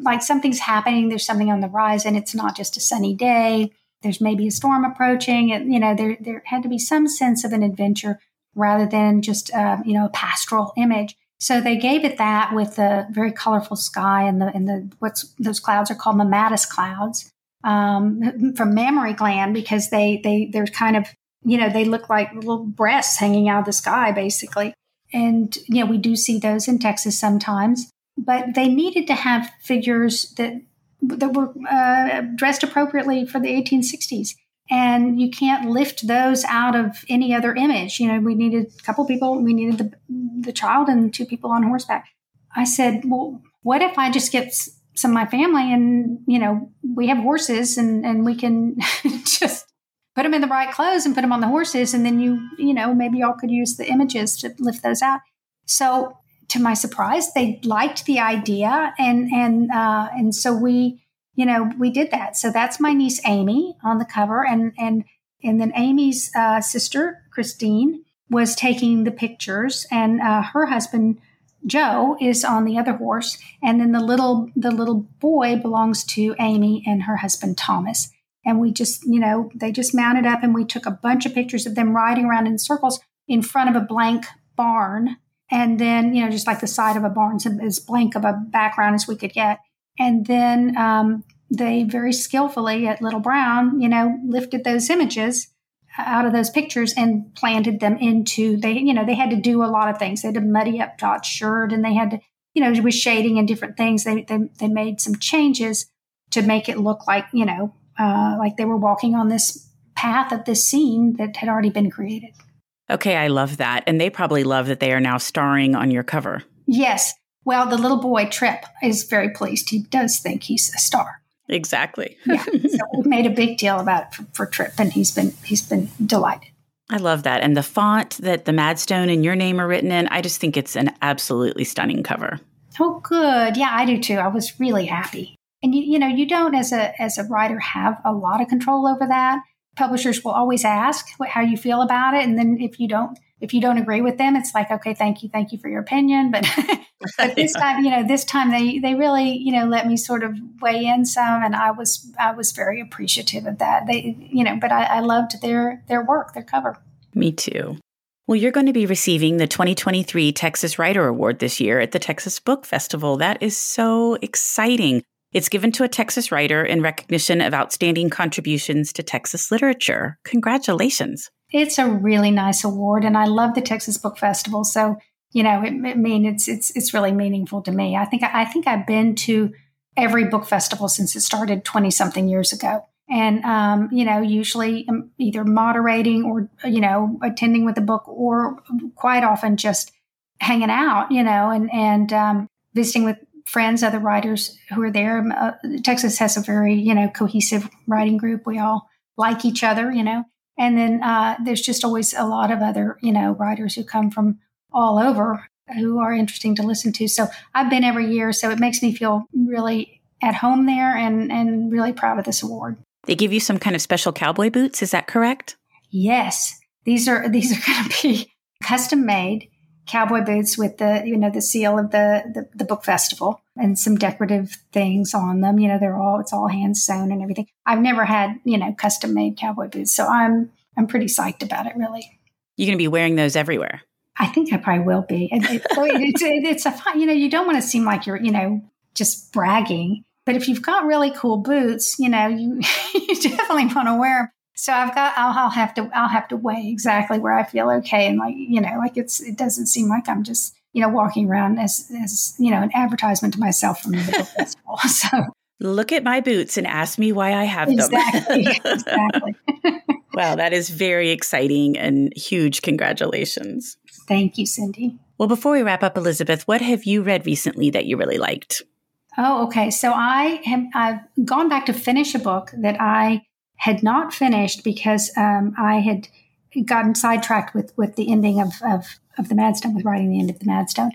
like 0.00 0.22
something's 0.22 0.60
happening 0.60 1.08
there's 1.08 1.26
something 1.26 1.50
on 1.50 1.60
the 1.60 1.68
rise 1.68 2.06
and 2.06 2.16
it's 2.16 2.34
not 2.34 2.56
just 2.56 2.76
a 2.76 2.80
sunny 2.80 3.14
day 3.14 3.72
there's 4.02 4.20
maybe 4.20 4.46
a 4.46 4.50
storm 4.50 4.84
approaching 4.84 5.52
and 5.52 5.72
you 5.72 5.80
know 5.80 5.94
there 5.94 6.16
there 6.20 6.42
had 6.46 6.62
to 6.62 6.68
be 6.68 6.78
some 6.78 7.08
sense 7.08 7.44
of 7.44 7.52
an 7.52 7.62
adventure 7.62 8.18
rather 8.54 8.86
than 8.86 9.22
just 9.22 9.52
uh, 9.54 9.78
you 9.84 9.94
know 9.94 10.06
a 10.06 10.10
pastoral 10.10 10.72
image. 10.76 11.16
So 11.38 11.60
they 11.60 11.76
gave 11.76 12.04
it 12.04 12.18
that 12.18 12.54
with 12.54 12.76
the 12.76 13.06
very 13.10 13.32
colorful 13.32 13.76
sky 13.76 14.22
and 14.24 14.40
the 14.40 14.46
and 14.46 14.68
the 14.68 14.90
what's 14.98 15.32
those 15.38 15.60
clouds 15.60 15.90
are 15.90 15.94
called 15.94 16.16
mammatus 16.16 16.68
clouds 16.68 17.32
um, 17.64 18.54
from 18.56 18.74
mammary 18.74 19.12
gland 19.12 19.54
because 19.54 19.90
they 19.90 20.20
they 20.22 20.50
they're 20.52 20.66
kind 20.66 20.96
of 20.96 21.06
you 21.44 21.58
know, 21.58 21.68
they 21.68 21.84
look 21.84 22.08
like 22.08 22.32
little 22.34 22.64
breasts 22.64 23.18
hanging 23.18 23.48
out 23.48 23.60
of 23.60 23.66
the 23.66 23.72
sky, 23.72 24.12
basically. 24.12 24.74
And, 25.12 25.56
you 25.68 25.84
know, 25.84 25.90
we 25.90 25.98
do 25.98 26.16
see 26.16 26.38
those 26.38 26.68
in 26.68 26.78
Texas 26.78 27.18
sometimes, 27.18 27.90
but 28.16 28.54
they 28.54 28.68
needed 28.68 29.06
to 29.08 29.14
have 29.14 29.50
figures 29.60 30.32
that, 30.36 30.54
that 31.02 31.34
were 31.34 31.52
uh, 31.70 32.22
dressed 32.34 32.62
appropriately 32.62 33.26
for 33.26 33.40
the 33.40 33.48
1860s. 33.48 34.34
And 34.70 35.20
you 35.20 35.30
can't 35.30 35.68
lift 35.68 36.06
those 36.06 36.44
out 36.44 36.76
of 36.76 37.04
any 37.08 37.34
other 37.34 37.54
image. 37.54 37.98
You 37.98 38.08
know, 38.08 38.20
we 38.20 38.34
needed 38.34 38.72
a 38.78 38.82
couple 38.82 39.04
people, 39.06 39.42
we 39.42 39.52
needed 39.52 39.78
the, 39.78 39.92
the 40.40 40.52
child 40.52 40.88
and 40.88 41.12
two 41.12 41.26
people 41.26 41.50
on 41.50 41.64
horseback. 41.64 42.08
I 42.54 42.64
said, 42.64 43.02
well, 43.04 43.42
what 43.62 43.82
if 43.82 43.98
I 43.98 44.10
just 44.10 44.32
get 44.32 44.54
some 44.94 45.10
of 45.10 45.14
my 45.14 45.26
family 45.26 45.72
and, 45.72 46.20
you 46.26 46.38
know, 46.38 46.70
we 46.82 47.08
have 47.08 47.18
horses 47.18 47.76
and, 47.76 48.06
and 48.06 48.24
we 48.24 48.34
can 48.34 48.76
just 49.24 49.66
put 50.14 50.24
them 50.24 50.34
in 50.34 50.40
the 50.40 50.48
right 50.48 50.72
clothes 50.72 51.06
and 51.06 51.14
put 51.14 51.22
them 51.22 51.32
on 51.32 51.40
the 51.40 51.48
horses 51.48 51.94
and 51.94 52.04
then 52.04 52.20
you 52.20 52.48
you 52.58 52.74
know 52.74 52.94
maybe 52.94 53.18
y'all 53.18 53.32
could 53.32 53.50
use 53.50 53.76
the 53.76 53.88
images 53.88 54.36
to 54.38 54.54
lift 54.58 54.82
those 54.82 55.02
out. 55.02 55.20
So 55.66 56.16
to 56.48 56.60
my 56.60 56.74
surprise 56.74 57.32
they 57.32 57.60
liked 57.64 58.04
the 58.04 58.18
idea 58.18 58.94
and 58.98 59.30
and 59.32 59.70
uh, 59.70 60.08
and 60.12 60.34
so 60.34 60.54
we 60.54 61.02
you 61.34 61.46
know 61.46 61.70
we 61.78 61.90
did 61.90 62.10
that. 62.10 62.36
So 62.36 62.50
that's 62.50 62.80
my 62.80 62.92
niece 62.92 63.20
amy 63.26 63.76
on 63.82 63.98
the 63.98 64.04
cover 64.04 64.44
and 64.44 64.72
and 64.78 65.04
and 65.42 65.60
then 65.60 65.72
amy's 65.76 66.30
uh, 66.36 66.60
sister 66.60 67.22
christine 67.30 68.04
was 68.30 68.54
taking 68.54 69.04
the 69.04 69.10
pictures 69.10 69.86
and 69.90 70.20
uh, 70.20 70.42
her 70.42 70.66
husband 70.66 71.18
joe 71.66 72.16
is 72.20 72.44
on 72.44 72.64
the 72.64 72.78
other 72.78 72.94
horse 72.94 73.38
and 73.62 73.80
then 73.80 73.92
the 73.92 74.00
little 74.00 74.50
the 74.56 74.70
little 74.70 75.06
boy 75.20 75.56
belongs 75.56 76.04
to 76.04 76.34
amy 76.38 76.82
and 76.86 77.04
her 77.04 77.16
husband 77.16 77.56
thomas 77.56 78.11
and 78.44 78.60
we 78.60 78.72
just, 78.72 79.04
you 79.04 79.20
know, 79.20 79.50
they 79.54 79.72
just 79.72 79.94
mounted 79.94 80.26
up 80.26 80.42
and 80.42 80.54
we 80.54 80.64
took 80.64 80.86
a 80.86 80.90
bunch 80.90 81.26
of 81.26 81.34
pictures 81.34 81.66
of 81.66 81.74
them 81.74 81.94
riding 81.94 82.24
around 82.24 82.46
in 82.46 82.58
circles 82.58 83.00
in 83.28 83.42
front 83.42 83.70
of 83.70 83.76
a 83.76 83.84
blank 83.84 84.26
barn. 84.56 85.16
And 85.50 85.78
then, 85.78 86.14
you 86.14 86.24
know, 86.24 86.30
just 86.30 86.46
like 86.46 86.60
the 86.60 86.66
side 86.66 86.96
of 86.96 87.04
a 87.04 87.10
barn, 87.10 87.38
as 87.62 87.78
blank 87.78 88.16
of 88.16 88.24
a 88.24 88.32
background 88.32 88.94
as 88.94 89.06
we 89.06 89.16
could 89.16 89.32
get. 89.32 89.60
And 89.98 90.26
then 90.26 90.76
um, 90.76 91.24
they 91.50 91.84
very 91.84 92.12
skillfully 92.12 92.86
at 92.88 93.02
Little 93.02 93.20
Brown, 93.20 93.80
you 93.80 93.88
know, 93.88 94.18
lifted 94.26 94.64
those 94.64 94.88
images 94.88 95.48
out 95.98 96.24
of 96.24 96.32
those 96.32 96.50
pictures 96.50 96.94
and 96.96 97.34
planted 97.34 97.80
them 97.80 97.96
into 97.98 98.56
they 98.56 98.72
you 98.72 98.94
know 98.94 99.04
they 99.04 99.14
had 99.14 99.30
to 99.30 99.36
do 99.36 99.62
a 99.62 99.66
lot 99.66 99.88
of 99.88 99.98
things 99.98 100.22
they 100.22 100.28
had 100.28 100.34
to 100.34 100.40
muddy 100.40 100.80
up 100.80 100.96
Tot's 100.96 101.28
shirt 101.28 101.72
and 101.72 101.84
they 101.84 101.94
had 101.94 102.12
to 102.12 102.20
you 102.54 102.62
know 102.62 102.82
with 102.82 102.94
shading 102.94 103.38
and 103.38 103.46
different 103.46 103.76
things 103.76 104.04
they, 104.04 104.22
they 104.22 104.38
they 104.58 104.68
made 104.68 105.00
some 105.00 105.16
changes 105.16 105.86
to 106.30 106.42
make 106.42 106.68
it 106.68 106.78
look 106.78 107.06
like 107.06 107.26
you 107.32 107.44
know 107.44 107.74
uh, 107.98 108.36
like 108.38 108.56
they 108.56 108.64
were 108.64 108.76
walking 108.76 109.14
on 109.14 109.28
this 109.28 109.68
path 109.94 110.32
of 110.32 110.44
this 110.44 110.66
scene 110.66 111.14
that 111.16 111.36
had 111.36 111.48
already 111.48 111.70
been 111.70 111.90
created. 111.90 112.30
Okay, 112.90 113.16
I 113.16 113.28
love 113.28 113.56
that. 113.58 113.84
And 113.86 114.00
they 114.00 114.10
probably 114.10 114.44
love 114.44 114.66
that 114.66 114.80
they 114.80 114.92
are 114.92 115.00
now 115.00 115.18
starring 115.18 115.74
on 115.74 115.90
your 115.90 116.02
cover. 116.02 116.42
Yes. 116.66 117.14
Well, 117.44 117.68
the 117.68 117.78
little 117.78 118.00
boy, 118.00 118.26
Trip, 118.26 118.64
is 118.82 119.04
very 119.04 119.30
pleased. 119.30 119.70
He 119.70 119.80
does 119.80 120.18
think 120.18 120.44
he's 120.44 120.72
a 120.74 120.78
star. 120.78 121.22
Exactly. 121.48 122.16
yeah. 122.24 122.44
So 122.44 122.78
we 122.98 123.08
made 123.08 123.26
a 123.26 123.30
big 123.30 123.58
deal 123.58 123.80
about 123.80 124.04
it 124.04 124.14
for, 124.14 124.26
for 124.32 124.46
Trip, 124.46 124.72
and 124.78 124.92
he's 124.92 125.10
been 125.10 125.32
he's 125.44 125.62
been 125.62 125.88
delighted. 126.04 126.48
I 126.90 126.98
love 126.98 127.22
that. 127.22 127.40
And 127.40 127.56
the 127.56 127.62
font 127.62 128.18
that 128.18 128.44
the 128.44 128.52
Madstone 128.52 129.12
and 129.12 129.24
your 129.24 129.34
name 129.34 129.60
are 129.60 129.66
written 129.66 129.90
in, 129.90 130.08
I 130.08 130.20
just 130.20 130.40
think 130.40 130.56
it's 130.56 130.76
an 130.76 130.94
absolutely 131.00 131.64
stunning 131.64 132.02
cover. 132.02 132.38
Oh, 132.78 133.00
good. 133.00 133.56
Yeah, 133.56 133.70
I 133.70 133.86
do 133.86 134.00
too. 134.00 134.16
I 134.16 134.28
was 134.28 134.58
really 134.60 134.86
happy. 134.86 135.34
And 135.62 135.74
you, 135.74 135.82
you 135.82 135.98
know, 135.98 136.08
you 136.08 136.26
don't 136.26 136.54
as 136.54 136.72
a 136.72 137.00
as 137.00 137.18
a 137.18 137.24
writer 137.24 137.58
have 137.58 138.00
a 138.04 138.12
lot 138.12 138.40
of 138.40 138.48
control 138.48 138.86
over 138.86 139.06
that. 139.06 139.42
Publishers 139.76 140.22
will 140.22 140.32
always 140.32 140.64
ask 140.64 141.06
what, 141.16 141.30
how 141.30 141.40
you 141.40 141.56
feel 141.56 141.82
about 141.82 142.14
it, 142.14 142.24
and 142.24 142.38
then 142.38 142.58
if 142.60 142.78
you 142.78 142.88
don't 142.88 143.18
if 143.40 143.52
you 143.52 143.60
don't 143.60 143.76
agree 143.76 144.00
with 144.00 144.18
them, 144.18 144.36
it's 144.36 144.54
like, 144.54 144.70
okay, 144.70 144.94
thank 144.94 145.22
you, 145.22 145.28
thank 145.28 145.50
you 145.50 145.58
for 145.58 145.68
your 145.68 145.80
opinion. 145.80 146.30
But 146.30 146.46
but 147.18 147.34
this 147.36 147.52
time, 147.52 147.84
you 147.84 147.90
know, 147.90 148.06
this 148.06 148.24
time 148.24 148.50
they 148.50 148.78
they 148.78 148.94
really, 148.94 149.36
you 149.36 149.52
know, 149.52 149.66
let 149.66 149.86
me 149.86 149.96
sort 149.96 150.22
of 150.22 150.36
weigh 150.60 150.86
in 150.86 151.04
some, 151.04 151.42
and 151.42 151.54
I 151.54 151.72
was 151.72 152.10
I 152.18 152.32
was 152.32 152.52
very 152.52 152.80
appreciative 152.80 153.46
of 153.46 153.58
that. 153.58 153.86
They, 153.86 154.16
you 154.18 154.44
know, 154.44 154.56
but 154.60 154.72
I, 154.72 154.84
I 154.84 155.00
loved 155.00 155.42
their 155.42 155.82
their 155.88 156.04
work, 156.04 156.34
their 156.34 156.44
cover. 156.44 156.78
Me 157.14 157.32
too. 157.32 157.78
Well, 158.28 158.36
you're 158.36 158.52
going 158.52 158.66
to 158.66 158.72
be 158.72 158.86
receiving 158.86 159.36
the 159.36 159.48
2023 159.48 160.32
Texas 160.32 160.78
Writer 160.78 161.06
Award 161.06 161.40
this 161.40 161.60
year 161.60 161.80
at 161.80 161.90
the 161.90 161.98
Texas 161.98 162.38
Book 162.38 162.64
Festival. 162.64 163.16
That 163.16 163.42
is 163.42 163.56
so 163.56 164.14
exciting. 164.22 165.02
It's 165.32 165.48
given 165.48 165.72
to 165.72 165.84
a 165.84 165.88
Texas 165.88 166.30
writer 166.30 166.64
in 166.64 166.82
recognition 166.82 167.40
of 167.40 167.54
outstanding 167.54 168.10
contributions 168.10 168.92
to 168.94 169.02
Texas 169.02 169.50
literature. 169.50 170.18
Congratulations. 170.24 171.30
It's 171.50 171.78
a 171.78 171.88
really 171.88 172.30
nice 172.30 172.64
award, 172.64 173.04
and 173.04 173.16
I 173.16 173.26
love 173.26 173.54
the 173.54 173.60
Texas 173.60 173.98
Book 173.98 174.18
Festival. 174.18 174.64
So, 174.64 174.96
you 175.32 175.42
know, 175.42 175.62
it, 175.62 175.72
it 175.72 175.98
mean 175.98 176.24
it's 176.24 176.48
it's 176.48 176.70
it's 176.76 176.94
really 176.94 177.12
meaningful 177.12 177.62
to 177.62 177.72
me. 177.72 177.96
I 177.96 178.04
think 178.04 178.22
I 178.22 178.44
think 178.44 178.66
I've 178.66 178.86
been 178.86 179.14
to 179.16 179.52
every 179.96 180.24
book 180.24 180.46
festival 180.46 180.88
since 180.88 181.14
it 181.14 181.20
started 181.20 181.64
20 181.64 181.90
something 181.90 182.28
years 182.28 182.52
ago 182.52 182.86
and 183.10 183.44
um, 183.44 183.88
you 183.92 184.04
know 184.04 184.20
usually 184.20 184.88
um, 184.88 185.10
either 185.18 185.44
moderating 185.44 186.24
or 186.24 186.48
you 186.64 186.80
know 186.80 187.18
attending 187.22 187.64
with 187.64 187.76
a 187.76 187.82
book 187.82 188.08
or 188.08 188.56
quite 188.94 189.22
often 189.22 189.56
just 189.56 189.92
hanging 190.40 190.70
out 190.70 191.12
you 191.12 191.22
know 191.22 191.50
and 191.50 191.70
and 191.72 192.12
um, 192.12 192.48
visiting 192.74 193.04
with 193.04 193.18
friends 193.46 193.82
other 193.82 193.98
writers 193.98 194.56
who 194.70 194.82
are 194.82 194.90
there. 194.90 195.24
Uh, 195.30 195.52
texas 195.82 196.18
has 196.18 196.36
a 196.36 196.40
very 196.40 196.74
you 196.74 196.94
know 196.94 197.08
cohesive 197.08 197.68
writing 197.86 198.16
group. 198.16 198.46
We 198.46 198.58
all 198.58 198.88
like 199.16 199.44
each 199.44 199.62
other 199.62 199.90
you 199.90 200.02
know? 200.02 200.24
And 200.58 200.76
then 200.76 201.02
uh, 201.02 201.36
there's 201.44 201.62
just 201.62 201.82
always 201.82 202.12
a 202.14 202.24
lot 202.24 202.50
of 202.50 202.60
other 202.60 202.98
you 203.02 203.12
know 203.12 203.32
writers 203.32 203.74
who 203.74 203.84
come 203.84 204.10
from 204.10 204.38
all 204.72 204.98
over 204.98 205.48
who 205.74 206.00
are 206.00 206.12
interesting 206.12 206.54
to 206.56 206.62
listen 206.62 206.92
to. 206.92 207.08
So 207.08 207.26
i've 207.54 207.70
been 207.70 207.84
every 207.84 208.12
year 208.12 208.32
so 208.32 208.50
it 208.50 208.58
makes 208.58 208.82
me 208.82 208.94
feel 208.94 209.24
really 209.34 210.02
at 210.22 210.36
home 210.36 210.66
there 210.66 210.96
and 210.96 211.32
and 211.32 211.70
really 211.72 211.92
proud 211.92 212.18
of 212.18 212.24
this 212.24 212.42
award. 212.42 212.76
They 213.04 213.16
give 213.16 213.32
you 213.32 213.40
some 213.40 213.58
kind 213.58 213.74
of 213.74 213.82
special 213.82 214.12
cowboy 214.12 214.50
boots, 214.50 214.82
is 214.82 214.92
that 214.92 215.08
correct? 215.08 215.56
Yes. 215.90 216.58
These 216.84 217.08
are 217.08 217.28
these 217.30 217.52
are 217.52 217.66
going 217.66 217.88
to 217.88 218.02
be 218.02 218.32
custom 218.62 219.04
made 219.04 219.48
cowboy 219.86 220.22
boots 220.22 220.56
with 220.56 220.78
the 220.78 221.02
you 221.04 221.16
know 221.16 221.30
the 221.30 221.42
seal 221.42 221.78
of 221.78 221.90
the, 221.90 222.22
the, 222.32 222.48
the 222.54 222.64
book 222.64 222.84
festival 222.84 223.42
and 223.56 223.78
some 223.78 223.96
decorative 223.96 224.56
things 224.72 225.14
on 225.14 225.40
them. 225.40 225.58
You 225.58 225.68
know, 225.68 225.78
they're 225.78 225.96
all 225.96 226.20
it's 226.20 226.32
all 226.32 226.48
hand 226.48 226.76
sewn 226.76 227.12
and 227.12 227.22
everything. 227.22 227.48
I've 227.66 227.80
never 227.80 228.04
had 228.04 228.40
you 228.44 228.58
know 228.58 228.72
custom 228.72 229.14
made 229.14 229.36
cowboy 229.36 229.68
boots, 229.68 229.94
so 229.94 230.06
I'm 230.06 230.50
I'm 230.76 230.86
pretty 230.86 231.06
psyched 231.06 231.42
about 231.42 231.66
it. 231.66 231.74
Really, 231.76 232.18
you're 232.56 232.66
going 232.66 232.78
to 232.78 232.82
be 232.82 232.88
wearing 232.88 233.16
those 233.16 233.36
everywhere. 233.36 233.82
I 234.18 234.26
think 234.26 234.52
I 234.52 234.58
probably 234.58 234.84
will 234.84 235.02
be. 235.02 235.28
It, 235.32 235.50
it, 235.50 235.62
it's, 235.70 236.22
it's 236.22 236.66
a 236.66 236.72
fun. 236.72 237.00
You 237.00 237.06
know, 237.06 237.12
you 237.12 237.30
don't 237.30 237.46
want 237.46 237.60
to 237.60 237.66
seem 237.66 237.84
like 237.84 238.06
you're 238.06 238.20
you 238.20 238.32
know 238.32 238.62
just 238.94 239.32
bragging. 239.32 240.04
But 240.24 240.36
if 240.36 240.46
you've 240.48 240.62
got 240.62 240.86
really 240.86 241.10
cool 241.10 241.38
boots, 241.38 241.98
you 241.98 242.08
know, 242.08 242.28
you, 242.28 242.60
you 242.94 243.20
definitely 243.20 243.66
want 243.74 243.88
to 243.88 243.96
wear 243.96 244.18
them. 244.18 244.30
So 244.62 244.72
I've 244.72 244.94
got, 244.94 245.12
I'll, 245.16 245.36
I'll, 245.36 245.50
have 245.50 245.74
to, 245.74 245.90
I'll 245.92 246.08
have 246.08 246.28
to 246.28 246.36
weigh 246.36 246.68
exactly 246.68 247.18
where 247.18 247.32
I 247.32 247.42
feel 247.42 247.68
okay. 247.68 248.06
And 248.06 248.16
like, 248.16 248.36
you 248.36 248.60
know, 248.60 248.78
like 248.78 248.96
it's, 248.96 249.20
it 249.20 249.36
doesn't 249.36 249.66
seem 249.66 249.88
like 249.88 250.08
I'm 250.08 250.22
just, 250.22 250.54
you 250.72 250.80
know, 250.80 250.88
walking 250.88 251.28
around 251.28 251.58
as, 251.58 251.90
as, 252.00 252.36
you 252.38 252.48
know, 252.52 252.62
an 252.62 252.70
advertisement 252.72 253.34
to 253.34 253.40
myself 253.40 253.80
from 253.80 253.90
the 253.90 254.04
book 254.04 254.28
festival. 254.28 254.78
So 254.86 255.08
look 255.58 255.90
at 255.90 256.04
my 256.04 256.20
boots 256.20 256.56
and 256.56 256.64
ask 256.68 256.96
me 256.96 257.10
why 257.10 257.34
I 257.34 257.42
have 257.42 257.70
exactly, 257.70 258.44
them. 258.44 258.54
exactly. 258.64 259.34
wow. 260.14 260.36
That 260.36 260.52
is 260.52 260.70
very 260.70 261.10
exciting 261.10 261.76
and 261.76 262.16
huge 262.16 262.62
congratulations. 262.62 263.76
Thank 264.06 264.38
you, 264.38 264.46
Cindy. 264.46 264.96
Well, 265.18 265.26
before 265.26 265.50
we 265.50 265.62
wrap 265.62 265.82
up, 265.82 265.96
Elizabeth, 265.96 266.46
what 266.46 266.60
have 266.60 266.84
you 266.84 267.02
read 267.02 267.26
recently 267.26 267.70
that 267.70 267.86
you 267.86 267.96
really 267.96 268.18
liked? 268.18 268.62
Oh, 269.18 269.44
okay. 269.46 269.70
So 269.70 269.92
I 269.92 270.40
have 270.44 270.64
I've 270.72 271.00
gone 271.24 271.48
back 271.48 271.66
to 271.66 271.72
finish 271.72 272.14
a 272.14 272.20
book 272.20 272.52
that 272.56 272.80
I 272.80 273.22
had 273.62 273.80
not 273.80 274.12
finished 274.12 274.64
because 274.64 275.12
um, 275.16 275.54
I 275.56 275.76
had 275.76 276.08
gotten 276.66 276.96
sidetracked 276.96 277.54
with 277.54 277.72
with 277.76 277.94
the 277.94 278.10
ending 278.10 278.40
of, 278.40 278.54
of 278.68 278.98
of 279.18 279.28
the 279.28 279.36
Madstone, 279.36 279.76
with 279.76 279.84
writing 279.84 280.10
the 280.10 280.18
end 280.18 280.30
of 280.30 280.40
the 280.40 280.46
Madstone, 280.46 280.90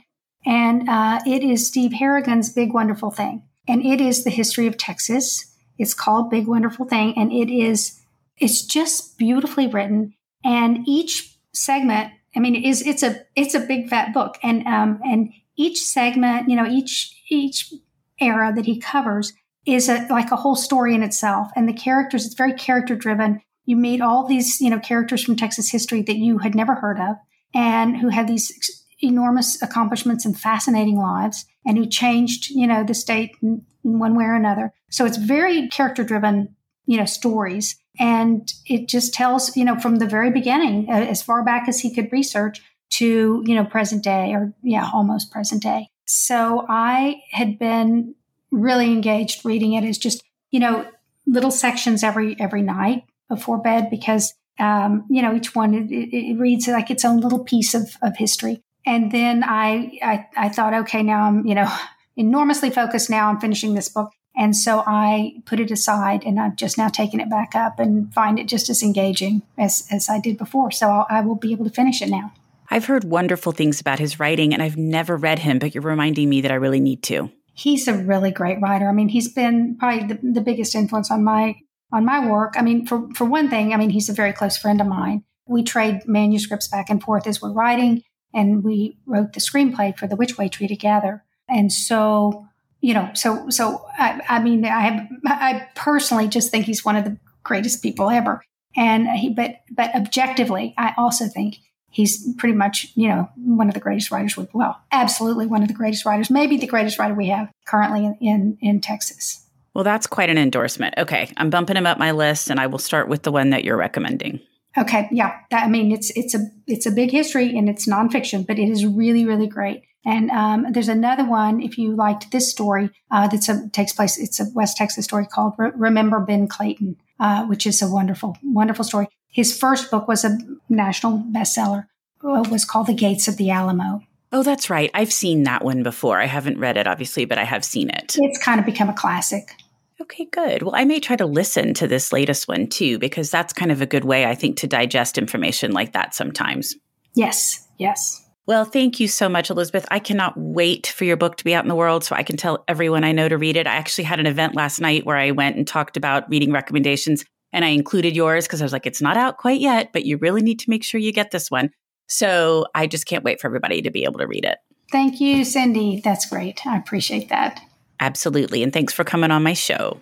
and 0.46 0.90
uh, 0.90 1.22
it 1.26 1.44
is 1.44 1.66
Steve 1.66 1.94
Harrigan's 1.94 2.52
Big 2.52 2.74
Wonderful 2.74 3.10
Thing, 3.10 3.44
and 3.70 3.86
it 3.86 4.02
is 4.02 4.26
the 4.26 4.30
history 4.30 4.68
of 4.68 4.76
Texas. 4.76 5.56
It's 5.78 5.94
called 5.94 6.30
Big 6.30 6.46
Wonderful 6.46 6.86
Thing, 6.86 7.14
and 7.16 7.32
it 7.32 7.50
is 7.50 8.02
it's 8.38 8.62
just 8.64 9.18
beautifully 9.18 9.68
written, 9.68 10.14
and 10.44 10.86
each 10.86 11.38
segment. 11.54 12.12
I 12.36 12.40
mean, 12.40 12.54
is 12.54 12.86
it's 12.86 13.02
a 13.02 13.22
it's 13.38 13.56
a 13.56 13.62
big 13.62 13.88
fat 13.88 14.14
book, 14.14 14.38
and 14.44 14.68
um, 14.68 15.00
and 15.06 15.32
each 15.56 15.82
segment, 15.82 16.50
you 16.50 16.58
know, 16.58 16.68
each 16.68 17.16
each 17.30 17.74
era 18.20 18.52
that 18.54 18.66
he 18.66 18.78
covers 18.78 19.32
is 19.68 19.90
a, 19.90 20.08
like 20.10 20.32
a 20.32 20.38
whole 20.38 20.56
story 20.56 20.96
in 20.96 21.04
itself. 21.04 21.50
And 21.56 21.68
the 21.68 21.74
characters, 21.74 22.26
it's 22.26 22.36
very 22.36 22.54
character 22.54 22.96
driven. 22.96 23.42
You 23.66 23.76
meet 23.76 24.02
all 24.02 24.26
these, 24.26 24.62
you 24.62 24.70
know, 24.70 24.80
characters 24.80 25.24
from 25.24 25.36
Texas 25.36 25.70
history 25.70 26.02
that 26.04 26.18
you 26.18 26.38
had 26.38 26.56
never 26.56 26.76
heard 26.76 27.00
of 27.00 27.18
and 27.54 27.98
who 27.98 28.10
had 28.10 28.28
these 28.28 28.86
enormous 29.02 29.62
accomplishments 29.62 30.26
and 30.26 30.40
fascinating 30.40 30.98
lives 30.98 31.46
and 31.66 31.78
who 31.78 31.86
changed, 31.86 32.50
you 32.50 32.66
know, 32.66 32.84
the 32.84 32.94
state 32.94 33.36
in, 33.44 33.66
in 33.84 34.00
one 34.00 34.16
way 34.16 34.24
or 34.24 34.36
another. 34.36 34.74
So 34.90 35.06
it's 35.06 35.18
very 35.18 35.68
character 35.68 36.04
driven, 36.04 36.56
you 36.86 36.98
know, 36.98 37.06
stories. 37.06 37.78
And 38.00 38.52
it 38.68 38.88
just 38.88 39.14
tells, 39.14 39.58
you 39.58 39.66
know, 39.66 39.78
from 39.78 39.98
the 39.98 40.08
very 40.08 40.32
beginning, 40.32 40.90
as 40.90 41.22
far 41.22 41.44
back 41.44 41.68
as 41.68 41.80
he 41.80 41.94
could 41.94 42.12
research 42.12 42.62
to, 42.92 43.44
you 43.46 43.56
know, 43.56 43.66
present 43.66 44.04
day 44.04 44.34
or, 44.34 44.54
yeah, 44.64 44.90
almost 44.94 45.32
present 45.32 45.62
day. 45.62 45.90
So 46.06 46.66
I 46.70 47.22
had 47.32 47.60
been 47.60 48.16
really 48.52 48.88
engaged 48.88 49.46
reading 49.46 49.74
it 49.74 49.84
is 49.84 49.98
just, 49.98 50.24
you 50.52 50.60
know, 50.60 50.86
little 51.26 51.52
sections 51.52 52.04
every 52.04 52.40
every 52.40 52.62
night 52.62 53.04
before 53.30 53.58
bed 53.58 53.90
because 53.90 54.34
um, 54.60 55.06
you 55.10 55.22
know 55.22 55.36
each 55.36 55.54
one 55.54 55.74
it, 55.74 55.92
it, 55.92 56.40
reads 56.40 56.68
like 56.68 56.90
its 56.90 57.06
own 57.06 57.20
little 57.20 57.44
piece 57.44 57.74
of, 57.74 57.96
of 58.02 58.18
history. 58.18 58.64
And 58.86 59.12
then 59.12 59.44
I, 59.44 60.00
I 60.02 60.28
I 60.38 60.50
thought, 60.50 60.74
okay, 60.74 61.04
now 61.04 61.24
I'm 61.24 61.46
you 61.46 61.54
know 61.54 61.72
enormously 62.16 62.70
focused 62.72 63.10
now 63.10 63.30
on 63.30 63.40
finishing 63.40 63.76
this 63.76 63.90
book. 63.90 64.12
And 64.36 64.56
so 64.56 64.84
I 64.86 65.42
put 65.46 65.60
it 65.60 65.72
aside 65.72 66.24
and 66.24 66.40
I've 66.40 66.56
just 66.56 66.78
now 66.78 66.90
taken 66.90 67.20
it 67.20 67.30
back 67.30 67.56
up 67.56 67.80
and 67.80 68.14
find 68.14 68.38
it 68.38 68.48
just 68.48 68.70
as 68.70 68.84
engaging 68.84 69.42
as, 69.58 69.88
as 69.92 70.10
I 70.10 70.20
did 70.20 70.38
before. 70.38 70.70
So 70.70 70.88
I'll, 70.90 71.08
I 71.10 71.22
will 71.22 71.36
be 71.36 71.52
able 71.52 71.66
to 71.66 71.72
finish 71.72 72.04
it 72.04 72.10
now. 72.10 72.32
I've 72.70 72.86
heard 72.86 73.04
wonderful 73.04 73.52
things 73.52 73.82
about 73.82 73.98
his 73.98 74.20
writing 74.20 74.54
and 74.54 74.62
I've 74.62 74.78
never 74.78 75.18
read 75.18 75.40
him, 75.40 75.58
but 75.58 75.74
you're 75.74 75.82
reminding 75.82 76.30
me 76.30 76.42
that 76.42 76.52
I 76.52 76.56
really 76.56 76.80
need 76.80 77.02
to. 77.04 77.32
He's 77.58 77.88
a 77.88 77.94
really 77.94 78.32
great 78.32 78.62
writer. 78.62 78.88
I 78.88 78.94
mean, 78.94 79.10
he's 79.10 79.34
been 79.34 79.78
probably 79.80 80.08
the, 80.08 80.20
the 80.34 80.42
biggest 80.42 80.76
influence 80.76 81.10
on 81.10 81.24
my 81.24 81.56
on 81.92 82.06
my 82.06 82.30
work. 82.30 82.54
I 82.56 82.62
mean, 82.62 82.86
for 82.86 83.08
for 83.16 83.26
one 83.26 83.50
thing, 83.50 83.74
I 83.74 83.78
mean, 83.78 83.90
he's 83.90 84.10
a 84.10 84.14
very 84.14 84.32
close 84.32 84.58
friend 84.58 84.80
of 84.80 84.88
mine. 84.88 85.24
We 85.48 85.64
trade 85.64 86.02
manuscripts 86.06 86.68
back 86.68 86.90
and 86.90 87.02
forth 87.02 87.26
as 87.26 87.42
we're 87.42 87.54
writing, 87.54 88.04
and 88.34 88.64
we 88.64 89.00
wrote 89.08 89.34
the 89.34 89.40
screenplay 89.40 89.98
for 89.98 90.08
The 90.08 90.16
Which 90.16 90.38
Way 90.38 90.50
Tree 90.50 90.68
together. 90.68 91.24
And 91.50 91.72
so, 91.72 92.46
you 92.82 92.94
know, 92.94 93.10
so 93.16 93.50
so 93.50 93.86
I, 93.98 94.22
I 94.30 94.40
mean, 94.40 94.64
I 94.64 94.82
have, 94.82 95.08
I 95.26 95.68
personally 95.76 96.28
just 96.28 96.52
think 96.52 96.66
he's 96.66 96.86
one 96.86 96.96
of 96.96 97.06
the 97.06 97.18
greatest 97.44 97.82
people 97.82 98.10
ever. 98.10 98.44
And 98.76 99.08
he, 99.10 99.34
but 99.34 99.56
but 99.72 99.96
objectively, 99.96 100.76
I 100.78 100.94
also 100.98 101.28
think 101.28 101.56
he's 101.98 102.32
pretty 102.36 102.56
much, 102.56 102.92
you 102.94 103.10
know, 103.10 103.28
one 103.36 103.68
of 103.68 103.74
the 103.74 103.80
greatest 103.80 104.12
writers. 104.12 104.38
With, 104.38 104.54
well, 104.54 104.80
absolutely 104.92 105.48
one 105.48 105.64
of 105.64 105.68
the 105.68 105.74
greatest 105.74 106.06
writers, 106.06 106.30
maybe 106.30 106.56
the 106.58 106.68
greatest 106.68 107.00
writer 107.00 107.16
we 107.16 107.30
have 107.30 107.50
currently 107.66 108.06
in, 108.06 108.16
in, 108.22 108.58
in 108.62 108.82
Texas. 108.82 109.44
Well, 109.74 109.84
that's 109.84 110.06
quite 110.06 110.30
an 110.30 110.38
endorsement. 110.38 110.94
Okay, 110.98 111.32
I'm 111.38 111.50
bumping 111.50 111.76
him 111.76 111.88
up 111.88 111.98
my 111.98 112.12
list, 112.12 112.52
and 112.52 112.60
I 112.60 112.68
will 112.68 112.78
start 112.78 113.10
with 113.10 113.24
the 113.24 113.32
one 113.32 113.50
that 113.50 113.64
you're 113.64 113.78
recommending. 113.78 114.40
Okay, 114.78 115.10
yeah, 115.12 115.40
that, 115.50 115.64
I 115.66 115.68
mean 115.68 115.92
it's 115.92 116.12
it's 116.12 116.36
a 116.36 116.40
it's 116.68 116.86
a 116.86 116.92
big 116.92 117.10
history 117.10 117.58
and 117.58 117.68
it's 117.68 117.88
nonfiction, 117.88 118.46
but 118.46 118.60
it 118.60 118.70
is 118.70 118.86
really 118.86 119.26
really 119.26 119.48
great. 119.48 119.82
And 120.06 120.30
um, 120.30 120.68
there's 120.72 120.88
another 120.88 121.26
one 121.26 121.62
if 121.62 121.78
you 121.80 121.96
liked 121.96 122.32
this 122.32 122.50
story 122.50 122.92
uh, 123.10 123.28
that 123.28 123.70
takes 123.74 123.92
place. 123.92 124.20
It's 124.20 124.40
a 124.40 124.46
West 124.54 124.78
Texas 124.78 125.06
story 125.06 125.26
called 125.26 125.56
"Remember 125.58 126.20
Ben 126.20 126.48
Clayton," 126.48 126.98
uh, 127.20 127.46
which 127.46 127.66
is 127.66 127.82
a 127.82 127.90
wonderful 127.90 128.38
wonderful 128.44 128.86
story. 128.86 129.08
His 129.30 129.58
first 129.58 129.92
book 129.92 130.08
was 130.08 130.24
a 130.24 130.38
national 130.70 131.20
bestseller. 131.32 131.88
It 132.24 132.50
was 132.50 132.66
called 132.66 132.88
The 132.88 132.94
Gates 132.94 133.28
of 133.28 133.38
the 133.38 133.52
Alamo. 133.52 134.02
Oh, 134.32 134.44
that's 134.44 134.70
right. 134.70 134.92
I've 134.94 135.14
seen 135.14 135.44
that 135.44 135.64
one 135.64 135.84
before. 135.84 136.20
I 136.20 136.26
haven't 136.26 136.60
read 136.60 136.76
it, 136.76 136.88
obviously, 136.88 137.26
but 137.26 137.38
I 137.38 137.44
have 137.44 137.64
seen 137.64 137.90
it. 137.90 138.16
It's 138.20 138.44
kind 138.44 138.60
of 138.60 138.66
become 138.66 138.90
a 138.90 138.94
classic. 138.94 139.54
Okay, 140.02 140.26
good. 140.26 140.64
Well, 140.64 140.76
I 140.76 140.86
may 140.86 141.00
try 141.00 141.16
to 141.16 141.26
listen 141.26 141.74
to 141.76 141.88
this 141.88 142.12
latest 142.12 142.48
one 142.48 142.68
too, 142.68 143.00
because 143.00 143.32
that's 143.32 143.54
kind 143.54 143.72
of 143.72 143.82
a 143.82 143.86
good 143.86 144.06
way, 144.06 144.26
I 144.26 144.36
think, 144.36 144.58
to 144.58 144.68
digest 144.68 145.18
information 145.18 145.72
like 145.72 145.94
that 145.94 146.14
sometimes. 146.14 146.76
Yes, 147.16 147.68
yes. 147.78 148.24
Well, 148.46 148.64
thank 148.64 149.00
you 149.00 149.08
so 149.08 149.28
much, 149.28 149.50
Elizabeth. 149.50 149.86
I 149.92 150.00
cannot 150.00 150.34
wait 150.38 150.88
for 150.88 151.04
your 151.04 151.18
book 151.18 151.38
to 151.38 151.44
be 151.44 151.54
out 151.54 151.66
in 151.66 151.70
the 151.70 151.76
world 151.76 152.04
so 152.04 152.16
I 152.16 152.24
can 152.24 152.38
tell 152.38 152.64
everyone 152.68 153.04
I 153.04 153.12
know 153.12 153.28
to 153.28 153.38
read 153.38 153.58
it. 153.58 153.68
I 153.68 153.76
actually 153.76 154.06
had 154.06 154.20
an 154.20 154.28
event 154.28 154.56
last 154.56 154.80
night 154.80 155.06
where 155.06 155.18
I 155.18 155.32
went 155.32 155.58
and 155.58 155.68
talked 155.68 155.98
about 155.98 156.30
reading 156.30 156.52
recommendations 156.52 157.26
and 157.54 157.66
I 157.66 157.70
included 157.70 158.16
yours 158.16 158.46
because 158.46 158.62
I 158.62 158.66
was 158.66 158.74
like, 158.74 158.86
it's 158.86 159.02
not 159.02 159.18
out 159.18 159.38
quite 159.38 159.60
yet, 159.60 159.92
but 159.94 160.06
you 160.06 160.18
really 160.18 160.42
need 160.42 160.60
to 160.60 160.70
make 160.70 160.84
sure 160.84 161.00
you 161.00 161.12
get 161.12 161.32
this 161.32 161.50
one. 161.50 161.72
So 162.08 162.66
I 162.74 162.88
just 162.88 163.06
can't 163.06 163.24
wait 163.24 163.40
for 163.42 163.48
everybody 163.48 163.82
to 163.82 163.92
be 163.92 164.04
able 164.04 164.20
to 164.20 164.28
read 164.28 164.46
it. 164.46 164.58
Thank 164.92 165.20
you, 165.20 165.44
Cindy. 165.44 166.02
That's 166.04 166.30
great. 166.30 166.66
I 166.66 166.78
appreciate 166.78 167.30
that. 167.30 167.62
Absolutely. 168.00 168.64
And 168.64 168.72
thanks 168.72 168.94
for 168.94 169.04
coming 169.04 169.32
on 169.32 169.44
my 169.44 169.54
show. 169.54 170.02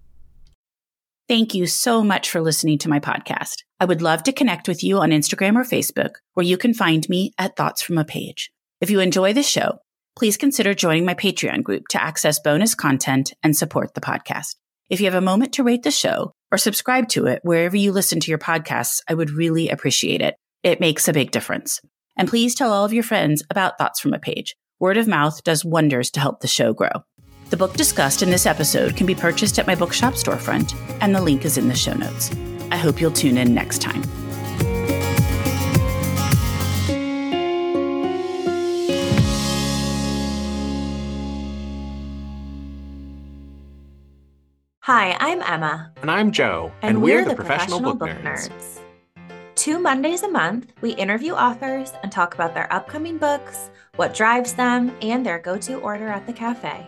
Thank 1.27 1.55
you 1.55 1.65
so 1.67 2.03
much 2.03 2.29
for 2.29 2.41
listening 2.41 2.77
to 2.79 2.89
my 2.89 2.99
podcast. 2.99 3.63
I 3.79 3.85
would 3.85 4.01
love 4.01 4.23
to 4.23 4.33
connect 4.33 4.67
with 4.67 4.83
you 4.83 4.97
on 4.97 5.11
Instagram 5.11 5.55
or 5.55 5.63
Facebook, 5.63 6.15
where 6.33 6.45
you 6.45 6.57
can 6.57 6.73
find 6.73 7.07
me 7.07 7.31
at 7.37 7.55
Thoughts 7.55 7.81
from 7.81 7.97
a 7.97 8.05
Page. 8.05 8.51
If 8.81 8.89
you 8.89 8.99
enjoy 8.99 9.33
the 9.33 9.43
show, 9.43 9.79
please 10.17 10.35
consider 10.35 10.73
joining 10.73 11.05
my 11.05 11.13
Patreon 11.13 11.63
group 11.63 11.87
to 11.89 12.03
access 12.03 12.39
bonus 12.39 12.75
content 12.75 13.33
and 13.43 13.55
support 13.55 13.93
the 13.93 14.01
podcast. 14.01 14.55
If 14.89 14.99
you 14.99 15.05
have 15.05 15.15
a 15.15 15.21
moment 15.21 15.53
to 15.53 15.63
rate 15.63 15.83
the 15.83 15.91
show 15.91 16.33
or 16.51 16.57
subscribe 16.57 17.07
to 17.09 17.27
it 17.27 17.39
wherever 17.43 17.77
you 17.77 17.93
listen 17.93 18.19
to 18.19 18.29
your 18.29 18.37
podcasts, 18.37 18.99
I 19.07 19.13
would 19.13 19.31
really 19.31 19.69
appreciate 19.69 20.21
it. 20.21 20.35
It 20.63 20.81
makes 20.81 21.07
a 21.07 21.13
big 21.13 21.31
difference. 21.31 21.79
And 22.17 22.27
please 22.27 22.53
tell 22.53 22.73
all 22.73 22.83
of 22.83 22.93
your 22.93 23.03
friends 23.03 23.41
about 23.49 23.77
Thoughts 23.77 24.01
from 24.01 24.13
a 24.13 24.19
Page. 24.19 24.53
Word 24.79 24.97
of 24.97 25.07
mouth 25.07 25.43
does 25.43 25.63
wonders 25.63 26.11
to 26.11 26.19
help 26.19 26.41
the 26.41 26.47
show 26.47 26.73
grow. 26.73 26.89
The 27.51 27.57
book 27.57 27.73
discussed 27.73 28.23
in 28.23 28.29
this 28.29 28.45
episode 28.45 28.95
can 28.95 29.05
be 29.05 29.13
purchased 29.13 29.59
at 29.59 29.67
my 29.67 29.75
bookshop 29.75 30.13
storefront, 30.13 30.73
and 31.01 31.13
the 31.13 31.21
link 31.21 31.43
is 31.43 31.57
in 31.57 31.67
the 31.67 31.75
show 31.75 31.93
notes. 31.93 32.31
I 32.71 32.77
hope 32.77 33.01
you'll 33.01 33.11
tune 33.11 33.37
in 33.37 33.53
next 33.53 33.81
time. 33.81 34.03
Hi, 44.83 45.17
I'm 45.19 45.41
Emma. 45.41 45.91
And 46.01 46.09
I'm 46.09 46.31
Joe. 46.31 46.71
And, 46.81 46.95
and 46.95 47.03
we're, 47.03 47.15
we're, 47.15 47.23
the, 47.23 47.29
the 47.31 47.35
Professional, 47.35 47.81
Professional, 47.81 47.95
Book, 47.95 48.09
Nerds. 48.23 48.47
Nerds. 48.47 48.79
Two 49.55 49.77
Mondays 49.77 50.23
a 50.23 50.29
month, 50.29 50.71
we 50.79 50.91
interview 50.91 51.33
authors 51.33 51.91
and 52.01 52.13
talk 52.13 52.33
about 52.33 52.53
their 52.53 52.71
upcoming 52.71 53.17
books, 53.17 53.71
what 53.97 54.13
drives 54.13 54.53
them, 54.53 54.95
and 55.01 55.25
their 55.25 55.37
go 55.37 55.57
to 55.57 55.81
order 55.81 56.07
at 56.07 56.25
the 56.25 56.31
cafe. 56.31 56.87